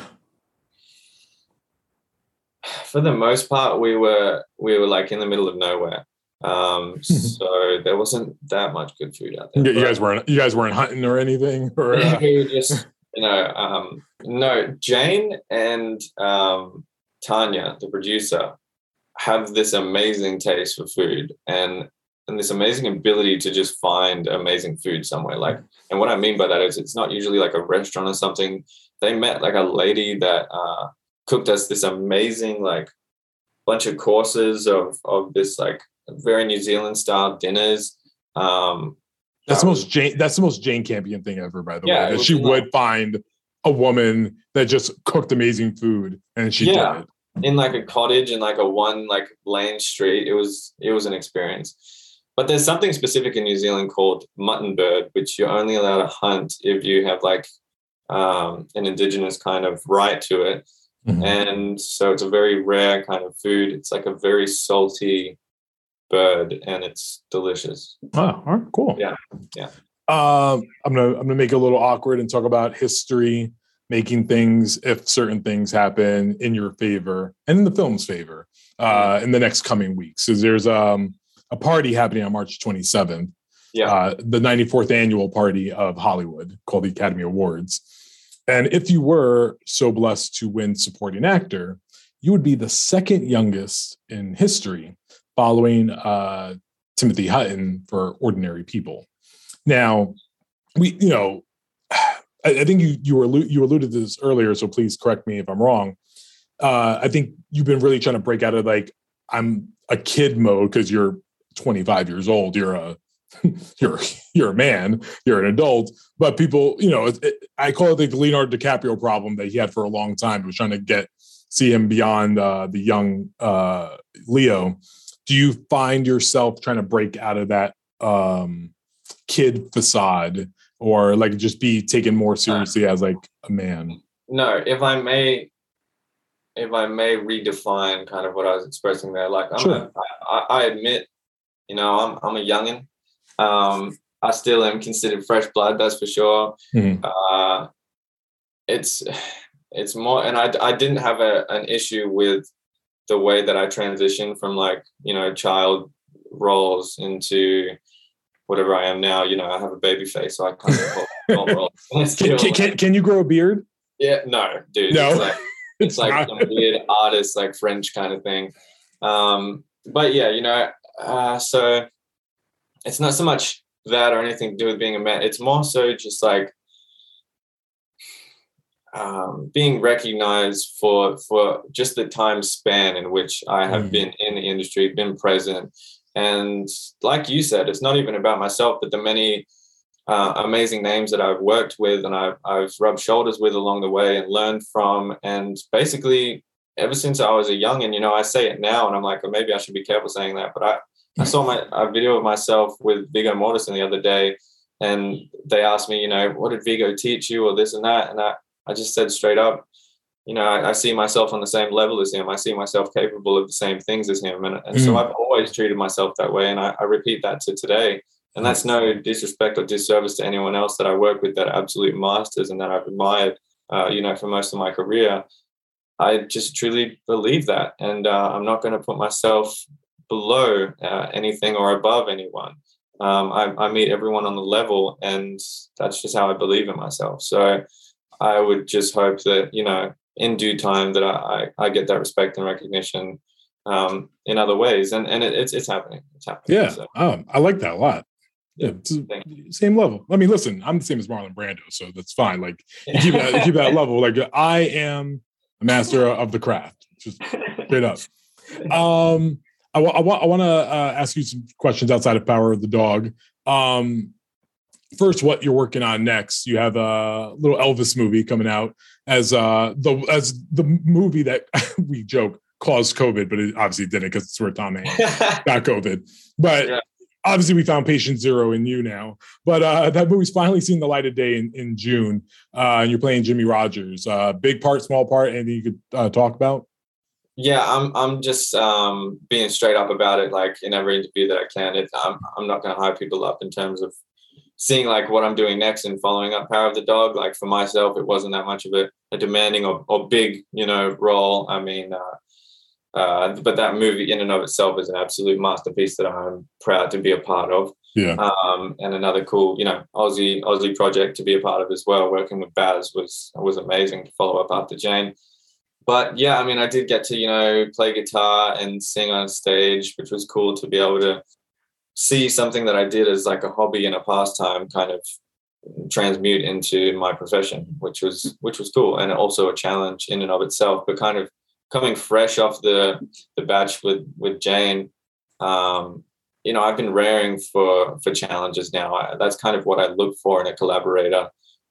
[2.84, 6.06] for the most part we were we were like in the middle of nowhere
[6.44, 10.54] um so there wasn't that much good food out there you guys weren't you guys
[10.54, 11.70] weren't hunting or anything?
[11.76, 16.84] Or uh, we just you know um no jane and um
[17.22, 18.52] tanya the producer
[19.18, 21.88] have this amazing taste for food and
[22.26, 25.60] and this amazing ability to just find amazing food somewhere like
[25.90, 28.64] and what i mean by that is it's not usually like a restaurant or something
[29.00, 30.88] they met like a lady that uh
[31.26, 32.88] cooked us this amazing like
[33.66, 37.96] bunch of courses of of this like very New Zealand style dinners.
[38.36, 38.96] Um,
[39.46, 42.16] that's the most Jane that's the most Jane Campion thing ever, by the Yeah, way.
[42.16, 43.22] That she would find
[43.64, 46.94] a woman that just cooked amazing food and she Yeah.
[46.94, 47.08] did it.
[47.48, 50.28] in like a cottage in like a one like lane street.
[50.28, 52.20] It was it was an experience.
[52.36, 56.06] But there's something specific in New Zealand called mutton bird, which you're only allowed to
[56.08, 57.46] hunt if you have like
[58.10, 60.68] um, an indigenous kind of right to it.
[61.08, 61.24] Mhm.
[61.24, 63.72] And so it's a very rare kind of food.
[63.72, 65.38] It's like a very salty
[66.10, 67.96] bird and it's delicious.
[68.14, 68.96] Oh, all right, cool.
[68.98, 69.14] Yeah,
[69.56, 69.70] yeah.
[70.06, 73.52] Um, I'm gonna I'm gonna make it a little awkward and talk about history,
[73.88, 78.46] making things if certain things happen in your favor and in the film's favor
[78.78, 80.26] uh, in the next coming weeks.
[80.26, 81.14] So there's um
[81.50, 83.30] a party happening on March 27th.
[83.72, 83.92] Yeah.
[83.92, 87.80] Uh, the 94th annual party of Hollywood called the Academy Awards.
[88.46, 91.78] And if you were so blessed to win supporting actor,
[92.20, 94.96] you would be the second youngest in history
[95.36, 96.54] following uh,
[96.96, 99.06] Timothy Hutton for Ordinary People.
[99.66, 100.14] Now,
[100.76, 101.44] we, you know,
[101.90, 102.10] I,
[102.44, 105.48] I think you you allu- you alluded to this earlier, so please correct me if
[105.48, 105.96] I'm wrong.
[106.60, 108.92] Uh, I think you've been really trying to break out of like
[109.30, 111.18] I'm a kid mode because you're
[111.56, 112.56] 25 years old.
[112.56, 112.96] You're a
[113.80, 113.98] you're
[114.34, 115.00] you're a man.
[115.26, 115.90] You're an adult.
[116.18, 119.58] But people, you know, it, it- I call it the Leonardo DiCaprio problem that he
[119.58, 120.40] had for a long time.
[120.42, 121.08] He was trying to get
[121.48, 124.76] see him beyond uh, the young uh, Leo.
[125.26, 128.74] Do you find yourself trying to break out of that um,
[129.28, 133.16] kid facade, or like just be taken more seriously as like
[133.48, 134.02] a man?
[134.28, 135.50] No, if I may
[136.56, 139.74] if I may redefine kind of what I was expressing there, like I'm Sure.
[139.76, 139.90] a,
[140.30, 141.08] I, I admit,
[141.68, 142.86] you know, I'm I'm a youngin.
[143.38, 146.56] Um, I still am considered fresh blood, that's for sure.
[146.74, 147.00] Mhm.
[147.02, 147.68] Uh,
[148.68, 149.02] it's
[149.72, 152.48] it's more, and I I didn't have a, an issue with
[153.08, 155.92] the way that I transitioned from like you know child
[156.30, 157.76] roles into
[158.46, 159.24] whatever I am now.
[159.24, 161.70] You know, I have a baby face, so I kind of adult roles.
[161.92, 163.66] Can, Still, can, can, can you grow a beard?
[163.98, 164.94] yeah, no, dude.
[164.94, 165.10] No.
[165.10, 165.34] It's like,
[165.80, 168.52] it's like some weird artist, like French kind of thing.
[169.02, 170.68] Um, but yeah, you know,
[171.00, 171.86] uh, so
[172.84, 175.22] it's not so much that or anything to do with being a man.
[175.22, 176.52] It's more so just like
[178.94, 183.92] um, being recognized for for just the time span in which I have Mm.
[183.92, 185.72] been in the industry, been present,
[186.14, 186.68] and
[187.02, 189.46] like you said, it's not even about myself, but the many
[190.06, 193.88] uh, amazing names that I've worked with and I've, I've rubbed shoulders with along the
[193.88, 195.16] way and learned from.
[195.22, 196.44] And basically,
[196.76, 199.02] ever since I was a young, and you know, I say it now, and I'm
[199.02, 200.78] like, oh, maybe I should be careful saying that, but I,
[201.18, 204.36] I saw my a video of myself with Viggo Mortensen the other day,
[204.80, 208.10] and they asked me, you know, what did Viggo teach you, or this and that,
[208.10, 208.34] and I,
[208.66, 209.66] I just said straight up,
[210.26, 212.28] you know, I, I see myself on the same level as him.
[212.30, 215.04] I see myself capable of the same things as him, and, and so Mm.
[215.04, 218.02] I've always treated myself that way, and I, I repeat that to today.
[218.36, 221.62] And that's no disrespect or disservice to anyone else that I work with that are
[221.62, 223.38] absolute masters and that I've admired,
[223.72, 225.22] uh, you know, for most of my career.
[226.00, 229.64] I just truly believe that, and uh, I'm not going to put myself
[230.08, 232.54] below uh, anything or above anyone.
[233.00, 235.38] Um, I, I meet everyone on the level, and
[235.78, 237.22] that's just how I believe in myself.
[237.22, 237.62] So
[238.20, 241.86] I would just hope that you know, in due time, that I, I, I get
[241.88, 243.18] that respect and recognition
[243.66, 246.02] um, in other ways, and and it, it's it's happening.
[246.16, 246.58] It's happening.
[246.58, 248.06] Yeah, So, um, I like that a lot.
[248.56, 248.70] Yeah,
[249.50, 250.06] same level.
[250.10, 252.40] I mean, listen, I'm the same as Marlon Brando, so that's fine.
[252.40, 254.00] Like, you keep that, keep that level.
[254.00, 255.22] Like, I am
[255.60, 257.20] a master of the craft, just
[257.66, 257.98] straight up.
[258.70, 259.38] Um,
[259.72, 262.60] I, wa- I, I want to uh, ask you some questions outside of Power of
[262.60, 263.10] the Dog.
[263.46, 264.10] Um,
[264.98, 266.46] first, what you're working on next?
[266.46, 268.74] You have a little Elvis movie coming out
[269.06, 271.46] as uh the as the movie that
[271.88, 274.96] we joke caused COVID, but it obviously didn't because it's where Tom Hanks
[275.44, 276.08] got COVID.
[276.38, 276.80] But Yeah.
[277.24, 279.18] obviously, we found patient zero in you now.
[279.44, 282.22] But uh, that movie's finally seen the light of day in, in June.
[282.56, 284.06] Uh, and you're playing Jimmie Rodgers.
[284.06, 286.66] Uh, big part, small part, anything you could uh, talk about?
[287.36, 290.30] Yeah, I'm I'm just um, being straight up about it.
[290.32, 293.24] Like in every interview that I can, it, I'm I'm not going to hype people
[293.24, 293.92] up in terms of
[294.64, 297.16] seeing like what I'm doing next and following up Power of the Dog.
[297.16, 300.64] Like for myself, it wasn't that much of a, a demanding or, or big, you
[300.64, 301.46] know, role.
[301.50, 305.98] I mean, uh, uh, but that movie in and of itself is an absolute masterpiece
[305.98, 307.72] that I'm proud to be a part of.
[307.94, 308.14] Yeah.
[308.14, 311.84] Um, and another cool, you know, Aussie Aussie project to be a part of as
[311.86, 312.10] well.
[312.10, 315.14] Working with Baz was was amazing to follow up after Jane
[315.86, 319.28] but yeah, I mean, I did get to you know play guitar and sing on
[319.28, 321.22] stage, which was cool to be able to
[321.94, 325.00] see something that I did as like a hobby and a pastime kind of
[325.90, 330.30] transmute into my profession, which was which was cool and also a challenge in and
[330.30, 330.84] of itself.
[330.86, 331.30] But kind of
[331.72, 333.00] coming fresh off the
[333.36, 334.90] the batch with with Jane,
[335.40, 336.04] um,
[336.42, 338.94] you know, I've been raring for for challenges now.
[338.94, 341.30] I, that's kind of what I look for in a collaborator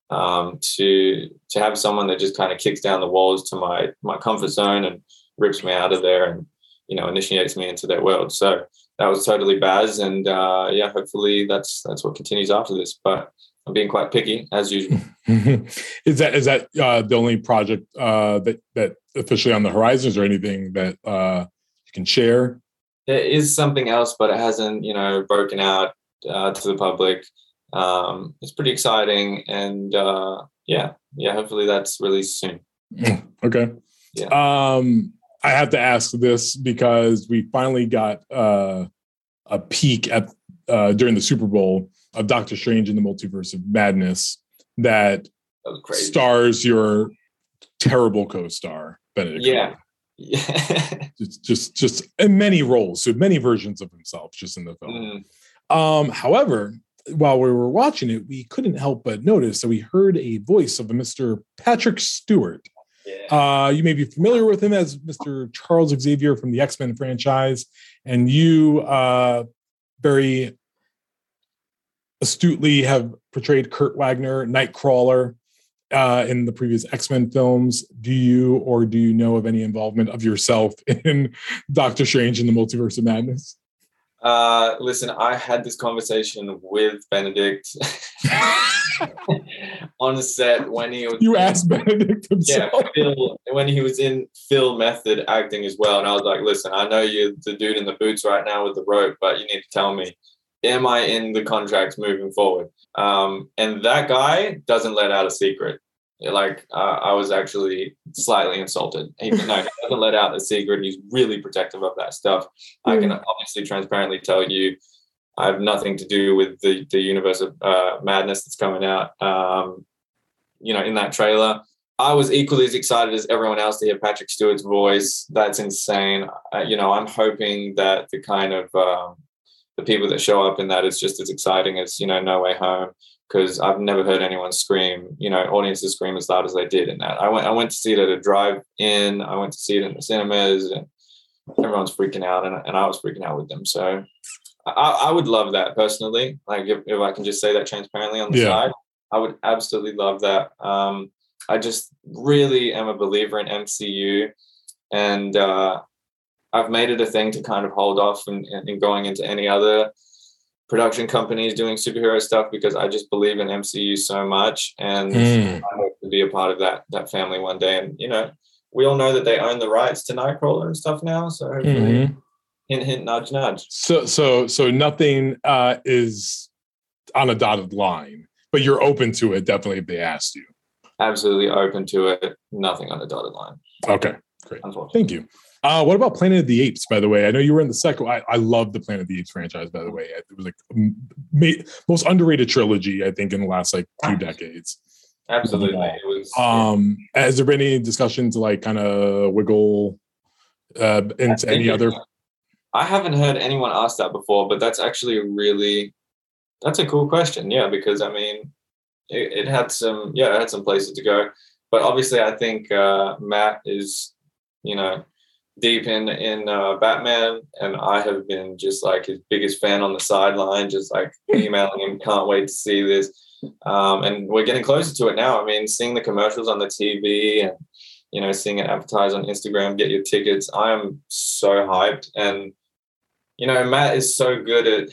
[0.10, 3.90] um, to to have someone that just kind of kicks down the walls to my
[4.02, 5.02] my comfort zone and
[5.38, 6.46] rips me out of there and
[6.88, 8.32] you know initiates me into their world.
[8.32, 8.66] So
[9.04, 12.98] that was totally Baz, and uh, yeah, hopefully that's that's what continues after this.
[13.04, 13.32] But
[13.68, 15.00] I'm being quite picky as usual.
[15.28, 20.08] is that is that uh, the only project uh, that that officially on the horizon?
[20.08, 21.46] Is there anything that uh,
[21.86, 22.62] you can share?
[23.06, 25.94] There is something else, but it hasn't you know broken out
[26.30, 27.26] uh, to the public.
[27.74, 31.34] Um, it's pretty exciting, and uh, yeah, yeah.
[31.34, 32.62] Hopefully that's released soon.
[33.44, 33.74] Okay.
[34.14, 34.28] Yeah.
[34.28, 38.86] Um, I have to ask this because we finally got uh,
[39.46, 40.30] a peek at
[40.70, 44.42] uh, during the Super Bowl of Doctor Strange in the Multiverse of Madness
[44.78, 45.28] that
[45.66, 47.12] That stars your
[47.80, 49.46] terrible co-star Benedict.
[49.46, 49.76] Yeah.
[50.18, 51.08] Yeah.
[51.18, 55.24] Just, just, just in many roles, so many versions of himself, just in the film.
[55.72, 55.76] Mm.
[55.76, 56.74] Um, however,
[57.12, 60.80] while we were watching it, we couldn't help but notice that we heard a voice
[60.80, 61.44] of a Mr.
[61.58, 62.68] Patrick Stewart.
[63.06, 63.66] Yeah.
[63.66, 65.52] Uh, you may be familiar with him as Mr.
[65.54, 67.66] Charles Xavier from the X Men franchise,
[68.06, 69.44] and you uh,
[70.02, 70.58] very
[72.22, 75.36] astutely have portrayed Kurt Wagner, Nightcrawler,
[75.92, 77.84] uh, in the previous X Men films.
[78.02, 81.34] Do you or do you know of any involvement of yourself in
[81.72, 83.58] Doctor Strange in the Multiverse of Madness?
[84.24, 87.68] Uh, listen, I had this conversation with Benedict
[90.00, 91.18] on the set when he was.
[91.20, 92.72] You asked Benedict himself.
[92.74, 96.40] Yeah, Phil, when he was in Phil Method acting as well, and I was like,
[96.42, 99.40] "Listen, I know you're the dude in the boots right now with the rope, but
[99.40, 100.16] you need to tell me,
[100.64, 105.32] am I in the contracts moving forward?" Um, and that guy doesn't let out a
[105.32, 105.82] secret.
[106.24, 109.14] Like uh, I was actually slightly insulted.
[109.20, 109.46] He, no, he
[109.84, 110.84] doesn't let out the secret.
[110.84, 112.48] He's really protective of that stuff.
[112.86, 114.78] I can obviously transparently tell you,
[115.38, 119.22] I have nothing to do with the the universe of uh, madness that's coming out.
[119.22, 119.86] Um,
[120.60, 121.62] you know, in that trailer,
[122.00, 125.26] I was equally as excited as everyone else to hear Patrick Stewart's voice.
[125.30, 126.28] That's insane.
[126.54, 129.16] Uh, you know, I'm hoping that the kind of um,
[129.78, 132.42] the people that show up in that is just as exciting as you know No
[132.42, 132.92] Way Home
[133.28, 136.90] because I've never heard anyone scream, you know, audiences scream as loud as they did
[136.90, 137.22] in that.
[137.22, 139.22] I went I went to see it at a drive-in.
[139.22, 140.86] I went to see it in the cinemas, and
[141.58, 143.66] everyone's freaking out, and, and I was freaking out with them.
[143.66, 144.04] So
[144.66, 144.72] I,
[145.08, 146.40] I would love that personally.
[146.48, 148.50] Like if, if I can just say that transparently on the Yeah.
[148.50, 148.72] side,
[149.12, 150.52] I would absolutely love that.
[150.60, 151.12] Um,
[151.50, 154.32] I just really am a believer in MCU,
[154.92, 155.82] and uh,
[156.54, 159.26] I've made it a thing to kind of hold off and, and, and going into
[159.26, 159.92] any other
[160.74, 165.58] production companies doing superhero stuff because I just believe in MCU so much, and Mm.
[165.62, 167.78] I hope to be a part of that that family one day.
[167.78, 168.32] And you know,
[168.72, 171.94] we all know that they own the rights to Nightcrawler and stuff now, so hopefully,
[172.08, 172.18] Mhm.
[172.70, 173.68] hint, hint, nudge, nudge.
[173.70, 176.50] So so so nothing uh is
[177.14, 180.46] on a dotted line, but you're open to it definitely if they asked you.
[181.00, 182.36] Absolutely open to it.
[182.52, 183.58] Nothing on the dotted line,
[183.88, 184.16] Okay,
[184.48, 184.62] great.
[184.92, 185.28] Thank you.
[185.64, 186.86] Uh, what about Planet of the Apes?
[186.86, 188.08] By the way, I know you were in the second.
[188.08, 189.70] I, I love the Planet of the Apes franchise.
[189.70, 193.88] By the way, it was like most underrated trilogy I think in the last like
[194.04, 194.80] few decades.
[195.30, 196.32] Absolutely, it was.
[196.38, 199.98] Um, has there been any discussion to like kind of wiggle
[200.78, 201.94] uh, into any other?
[202.74, 205.94] I haven't heard anyone ask that before, but that's actually really
[206.62, 207.50] that's a cool question.
[207.50, 208.52] Yeah, because I mean,
[209.08, 211.30] it, it had some yeah, it had some places to go,
[211.72, 214.14] but obviously, I think uh, Matt is
[214.64, 215.06] you know
[215.60, 219.94] deep in in uh, Batman, and I have been just like his biggest fan on
[219.94, 223.12] the sideline, just like emailing him, can't wait to see this.
[223.66, 225.42] Um, and we're getting closer to it now.
[225.42, 227.58] I mean, seeing the commercials on the TV and
[228.12, 230.50] you know seeing it advertised on Instagram, get your tickets.
[230.54, 232.54] I am so hyped, and
[233.38, 234.90] you know Matt is so good at.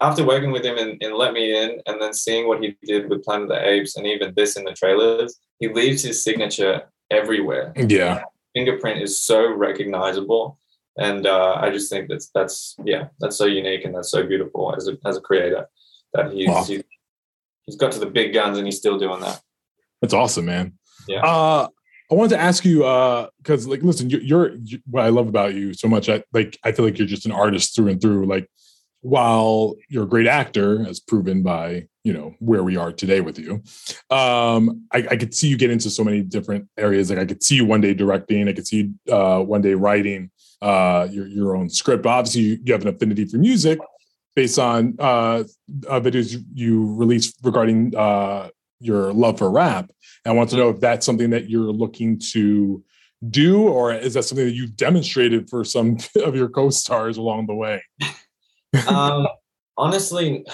[0.00, 3.08] After working with him in, in Let Me In, and then seeing what he did
[3.08, 6.90] with Planet of the Apes, and even this in the trailers, he leaves his signature
[7.12, 10.58] everywhere Yeah, fingerprint is so recognizable
[10.98, 14.74] and uh, i just think that's that's yeah that's so unique and that's so beautiful
[14.76, 15.66] as a, as a creator
[16.14, 16.64] that he's, Wow.
[16.64, 16.82] he's
[17.64, 19.40] he's got to the big guns and he's still doing that
[20.02, 20.72] that's awesome, man.
[21.06, 21.20] Yeah.
[21.24, 21.68] Uh,
[22.10, 22.80] I wanted to ask you
[23.38, 24.56] because, like, listen, you're, you're
[24.90, 26.08] what I love about you so much.
[26.08, 26.58] I like.
[26.64, 28.26] I feel like you're just an artist through and through.
[28.26, 28.50] Like,
[29.02, 33.38] while you're a great actor, as proven by you know where we are today with
[33.38, 33.62] you,
[34.10, 37.10] um, I, I could see you get into so many different areas.
[37.10, 38.48] Like, I could see you one day directing.
[38.48, 40.30] I could see you uh, one day writing
[40.62, 42.04] uh, your your own script.
[42.04, 43.78] But obviously, you, you have an affinity for music
[44.34, 45.44] based on uh,
[45.88, 48.48] uh, videos you, you released regarding uh,
[48.80, 49.90] your love for rap.
[50.24, 52.82] And I want to know if that's something that you're looking to
[53.30, 57.54] do, or is that something that you've demonstrated for some of your co-stars along the
[57.54, 57.82] way?
[58.88, 59.26] um,
[59.76, 60.44] honestly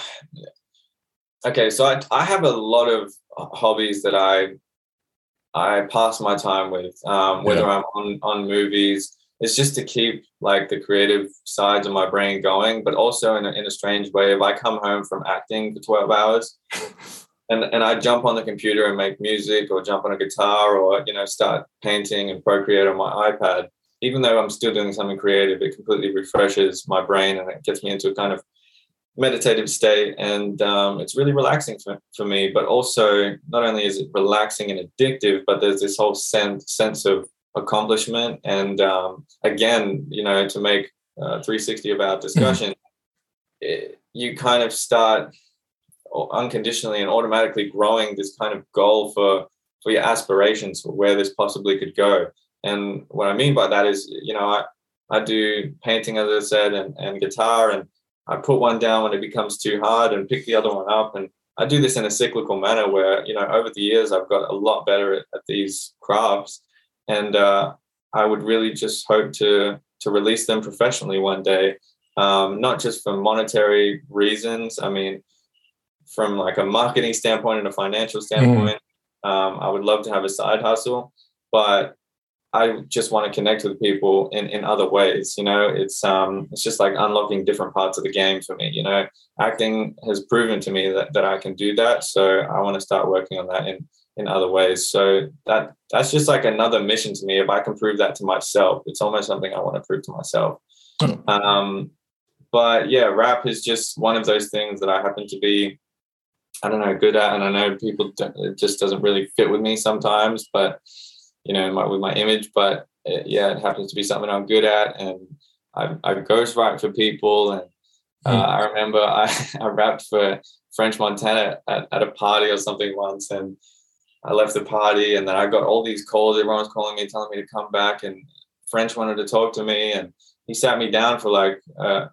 [1.45, 4.49] okay so I, I have a lot of hobbies that i
[5.53, 7.77] i pass my time with um, whether Yeah.
[7.77, 12.41] i'm on on movies it's just to keep like the creative sides of my brain
[12.41, 15.73] going but also in a, in a strange way if i come home from acting
[15.73, 16.57] for 12 hours
[17.49, 20.77] and, and i jump on the computer and make music or jump on a guitar
[20.77, 23.67] or you know start painting and procreate on my ipad
[24.01, 27.83] even though i'm still doing something creative it completely refreshes my brain and it gets
[27.83, 28.41] me into a kind of
[29.19, 30.15] meditative state.
[30.17, 34.71] And um, it's really relaxing for, for me but also not only is it relaxing
[34.71, 38.39] and addictive but there's this whole sense sense of accomplishment.
[38.45, 40.91] And um, again you know to make
[41.21, 42.73] uh, 360 of our discussion
[43.61, 45.35] it, you kind of start
[46.31, 49.47] unconditionally and automatically growing this kind of goal for
[49.83, 52.27] for your aspirations for where this possibly could go
[52.63, 54.63] and what i mean by that is you know i
[55.11, 57.87] i do painting as i said and, and guitar and
[58.29, 61.15] I put one down when it becomes too hard and pick the other one up.
[61.15, 64.29] And I do this in a cyclical manner where, you know, over the years, I've
[64.29, 66.61] got a lot better at, at these crafts.
[67.07, 67.73] And uh,
[68.13, 71.77] I would really just hope to, to release them professionally one day,
[72.17, 74.77] um, not just for monetary reasons.
[74.77, 75.23] I mean,
[76.13, 78.79] from like a marketing standpoint and a financial standpoint,
[79.23, 81.13] um, I would love to have a side hustle.
[81.51, 81.95] But
[82.51, 85.35] I just want to connect with people in, in other ways.
[85.37, 88.69] You know, it's um it's just like unlocking different parts of the game for me.
[88.73, 89.07] You know,
[89.39, 92.03] acting has proven to me that, that I can do that.
[92.03, 93.87] So I want to start working on that in
[94.17, 94.89] in other ways.
[94.89, 97.39] So that that's just like another mission to me.
[97.39, 100.11] If I can prove that to myself, it's almost something I want to prove to
[100.11, 100.59] myself.
[101.27, 101.91] Um,
[102.51, 105.79] but yeah, rap is just one of those things that I happen to be,
[106.63, 109.61] I don't know, good at, and I know people it just doesn't really fit with
[109.61, 110.49] me sometimes.
[110.51, 110.79] But
[111.43, 114.45] you know, my, with my image, but it, yeah, it happens to be something I'm
[114.45, 115.19] good at, and
[115.75, 117.63] I, I ghostwrite for people, and
[118.25, 118.45] uh, mm.
[118.45, 120.41] I remember I, I rapped for
[120.75, 123.57] French Montana at, at a party or something once, and
[124.23, 126.37] I left the party, and then I got all these calls.
[126.37, 128.23] Everyone was calling me, telling me to come back, and
[128.69, 130.13] French wanted to talk to me, and
[130.47, 132.07] he sat me down for like uh,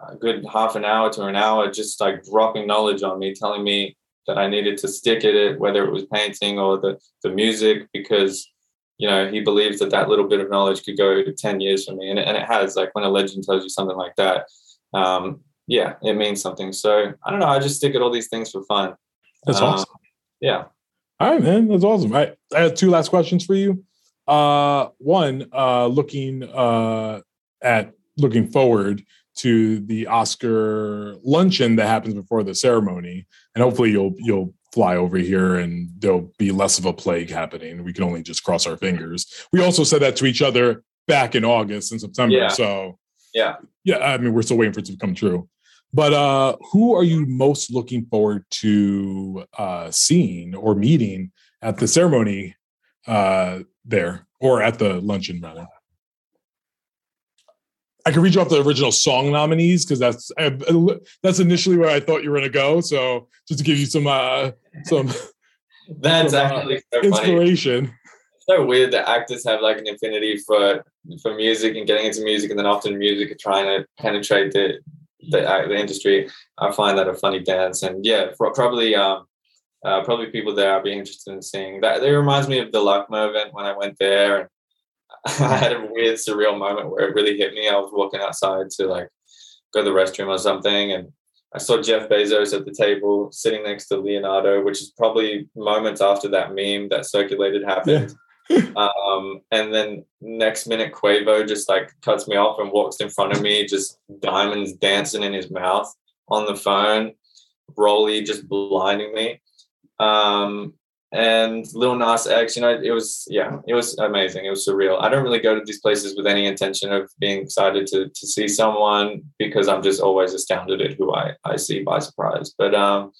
[0.00, 3.64] a good half an hour to an hour, just like dropping knowledge on me, telling
[3.64, 3.96] me
[4.26, 7.88] that I needed to stick at it, whether it was painting or the the music,
[7.92, 8.48] because
[8.98, 11.94] you know he believes that that little bit of knowledge could go 10 years for
[11.94, 14.46] me and, it, and it has like when a legend tells you something like that
[14.92, 16.72] um, yeah it means something.
[16.72, 18.94] So i don't know i just stick at all these things for fun.
[19.44, 19.94] That's um, awesome.
[20.40, 20.64] yeah.
[21.20, 22.14] All right man that's awesome.
[22.14, 23.84] I, I have two last questions for you.
[24.26, 27.20] Uh one uh looking uh
[27.60, 29.04] at looking forward
[29.36, 35.16] to the Oscar luncheon that happens before the ceremony, and hopefully you'll you'll fly over
[35.16, 37.84] here and there'll be less of a plague happening.
[37.84, 39.46] We can only just cross our fingers.
[39.52, 42.36] We also said that to each other back in August and September.
[42.36, 42.48] Yeah.
[42.48, 42.98] So
[43.32, 43.98] yeah, yeah.
[43.98, 45.48] I mean, we're still waiting for it to come true.
[45.92, 51.30] But uh, who are you most looking forward to uh, seeing or meeting
[51.62, 52.56] at the ceremony
[53.06, 55.68] uh, there, or at the luncheon rather?
[58.06, 60.30] I can read you off the original song nominees because that's
[61.22, 62.80] that's initially where I thought you were going to go.
[62.80, 64.50] So just to give you some uh,
[64.84, 65.10] some
[66.00, 67.86] that's some, uh, actually so inspiration.
[67.86, 67.98] Funny.
[68.36, 70.84] It's so weird that actors have like an affinity for
[71.22, 74.80] for music and getting into music, and then often music are trying to penetrate the
[75.30, 76.28] the, uh, the industry.
[76.58, 79.26] I find that a funny dance, and yeah, probably um,
[79.84, 81.80] uh, probably people there I'd be interested in seeing.
[81.80, 84.40] That it reminds me of the LACMA event when I went there.
[84.40, 84.48] And
[85.26, 87.68] I had a weird surreal moment where it really hit me.
[87.68, 89.08] I was walking outside to like
[89.72, 91.08] go to the restroom or something, and
[91.54, 96.00] I saw Jeff Bezos at the table sitting next to Leonardo, which is probably moments
[96.00, 98.14] after that meme that circulated happened.
[98.50, 98.60] Yeah.
[98.76, 103.32] um, and then next minute, Quavo just like cuts me off and walks in front
[103.32, 105.92] of me, just diamonds dancing in his mouth
[106.28, 107.12] on the phone,
[107.76, 109.40] Rolly just blinding me.
[109.98, 110.74] Um,
[111.14, 114.46] and Lil Nas X, you know, it was yeah, it was amazing.
[114.46, 115.00] It was surreal.
[115.00, 118.26] I don't really go to these places with any intention of being excited to to
[118.26, 122.52] see someone because I'm just always astounded at who I I see by surprise.
[122.58, 123.12] But um,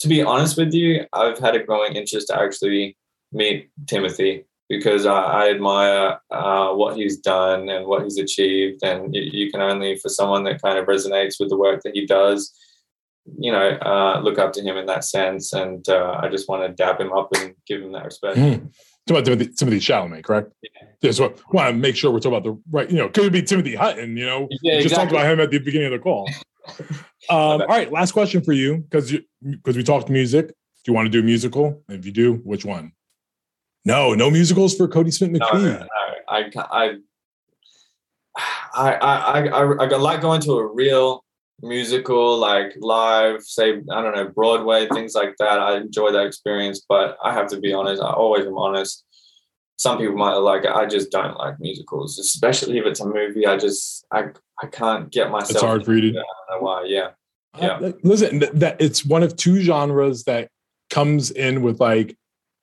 [0.00, 2.98] to be honest with you, I've had a growing interest to actually
[3.32, 9.14] meet Timothy because I, I admire uh, what he's done and what he's achieved, and
[9.14, 12.04] you, you can only for someone that kind of resonates with the work that he
[12.04, 12.52] does
[13.38, 15.52] you know, uh, look up to him in that sense.
[15.52, 18.36] And uh, I just want to dab him up and give him that respect.
[18.36, 18.72] Mm.
[19.06, 20.52] Talking about Timothy, Timothy Chalamet, correct?
[20.62, 20.70] Yeah.
[21.02, 21.10] yeah.
[21.12, 23.32] So I want to make sure we're talking about the right, you know, could it
[23.32, 25.98] be Timothy Hutton, you know, yeah, just talked about him at the beginning of the
[25.98, 26.28] call.
[27.30, 30.48] um, all right, last question for you, because because we talked music.
[30.48, 31.82] Do you want to do a musical?
[31.88, 32.92] If you do, which one?
[33.84, 35.52] No, no musicals for Kodi Smit-McPhee.
[35.52, 35.86] No, no, no.
[36.28, 36.94] I, I,
[38.74, 41.24] I, I, I, I like going to a real
[41.60, 45.58] musical, like live, say, I don't know, Broadway, things like that.
[45.58, 49.04] I enjoy that experience, but I have to be honest, I always am honest.
[49.76, 50.70] Some people might like it.
[50.70, 53.46] I just don't like musicals, especially if it's a movie.
[53.46, 54.30] I just, I,
[54.62, 55.50] I can't get myself.
[55.50, 56.08] It's hard for you to.
[56.08, 56.84] I don't know why.
[56.86, 57.10] Yeah.
[57.58, 57.74] Yeah.
[57.74, 60.48] Uh, listen, that it's one of two genres that
[60.90, 62.16] comes in with like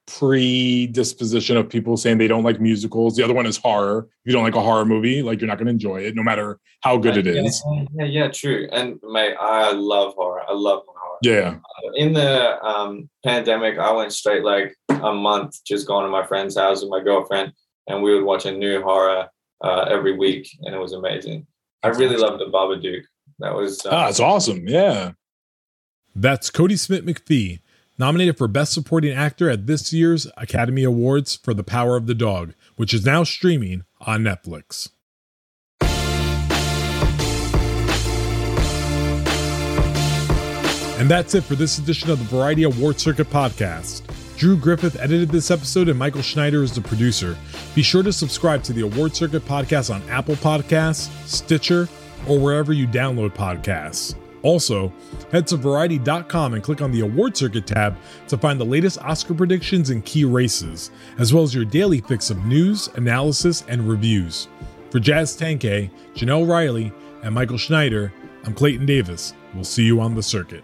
[0.08, 3.16] predisposition of people saying they don't like musicals.
[3.16, 4.08] The other one is horror.
[4.24, 6.24] If you don't like a horror movie, like you're not going to enjoy it, no
[6.24, 7.64] matter how good it is.
[7.94, 8.68] Yeah, yeah, true.
[8.72, 10.44] And mate, I love horror.
[10.48, 11.18] I love horror.
[11.22, 11.58] Yeah.
[11.58, 16.26] Uh, in the um, pandemic, I went straight like a month just going to my
[16.26, 17.54] friend's house with my girlfriend,
[17.88, 19.28] and we would watch a new horror
[19.62, 21.48] uh, every week, and it was amazing.
[21.84, 23.04] I really loved the Babadook.
[23.40, 24.68] That was uh, ah, it's awesome.
[24.68, 25.14] Yeah.
[26.16, 27.60] That's Kodi Smit-McPhee
[27.98, 32.16] nominated for Best Supporting Actor at this year's Academy Awards for The Power of the
[32.16, 34.90] Dog, which is now streaming on Netflix.
[40.98, 44.02] And that's it for this edition of the Variety Award Circuit podcast.
[44.38, 47.38] Drew Griffith edited this episode and Michael Schneider is the producer.
[47.74, 51.90] Be sure to subscribe to the Award Circuit podcast on Apple Podcasts, Stitcher,
[52.28, 54.16] or wherever you download podcasts.
[54.46, 54.94] Also,
[55.32, 57.98] head to Variety.com and click on the Award Circuit tab
[58.28, 62.30] to find the latest Oscar predictions and key races, as well as your daily fix
[62.30, 64.48] of news, analysis, and reviews.
[64.92, 66.94] For Jazz Tangcay, Janelle Riley,
[67.24, 68.14] and Michael Schneider,
[68.44, 69.34] I'm Clayton Davis.
[69.56, 70.64] We'll see you on the circuit.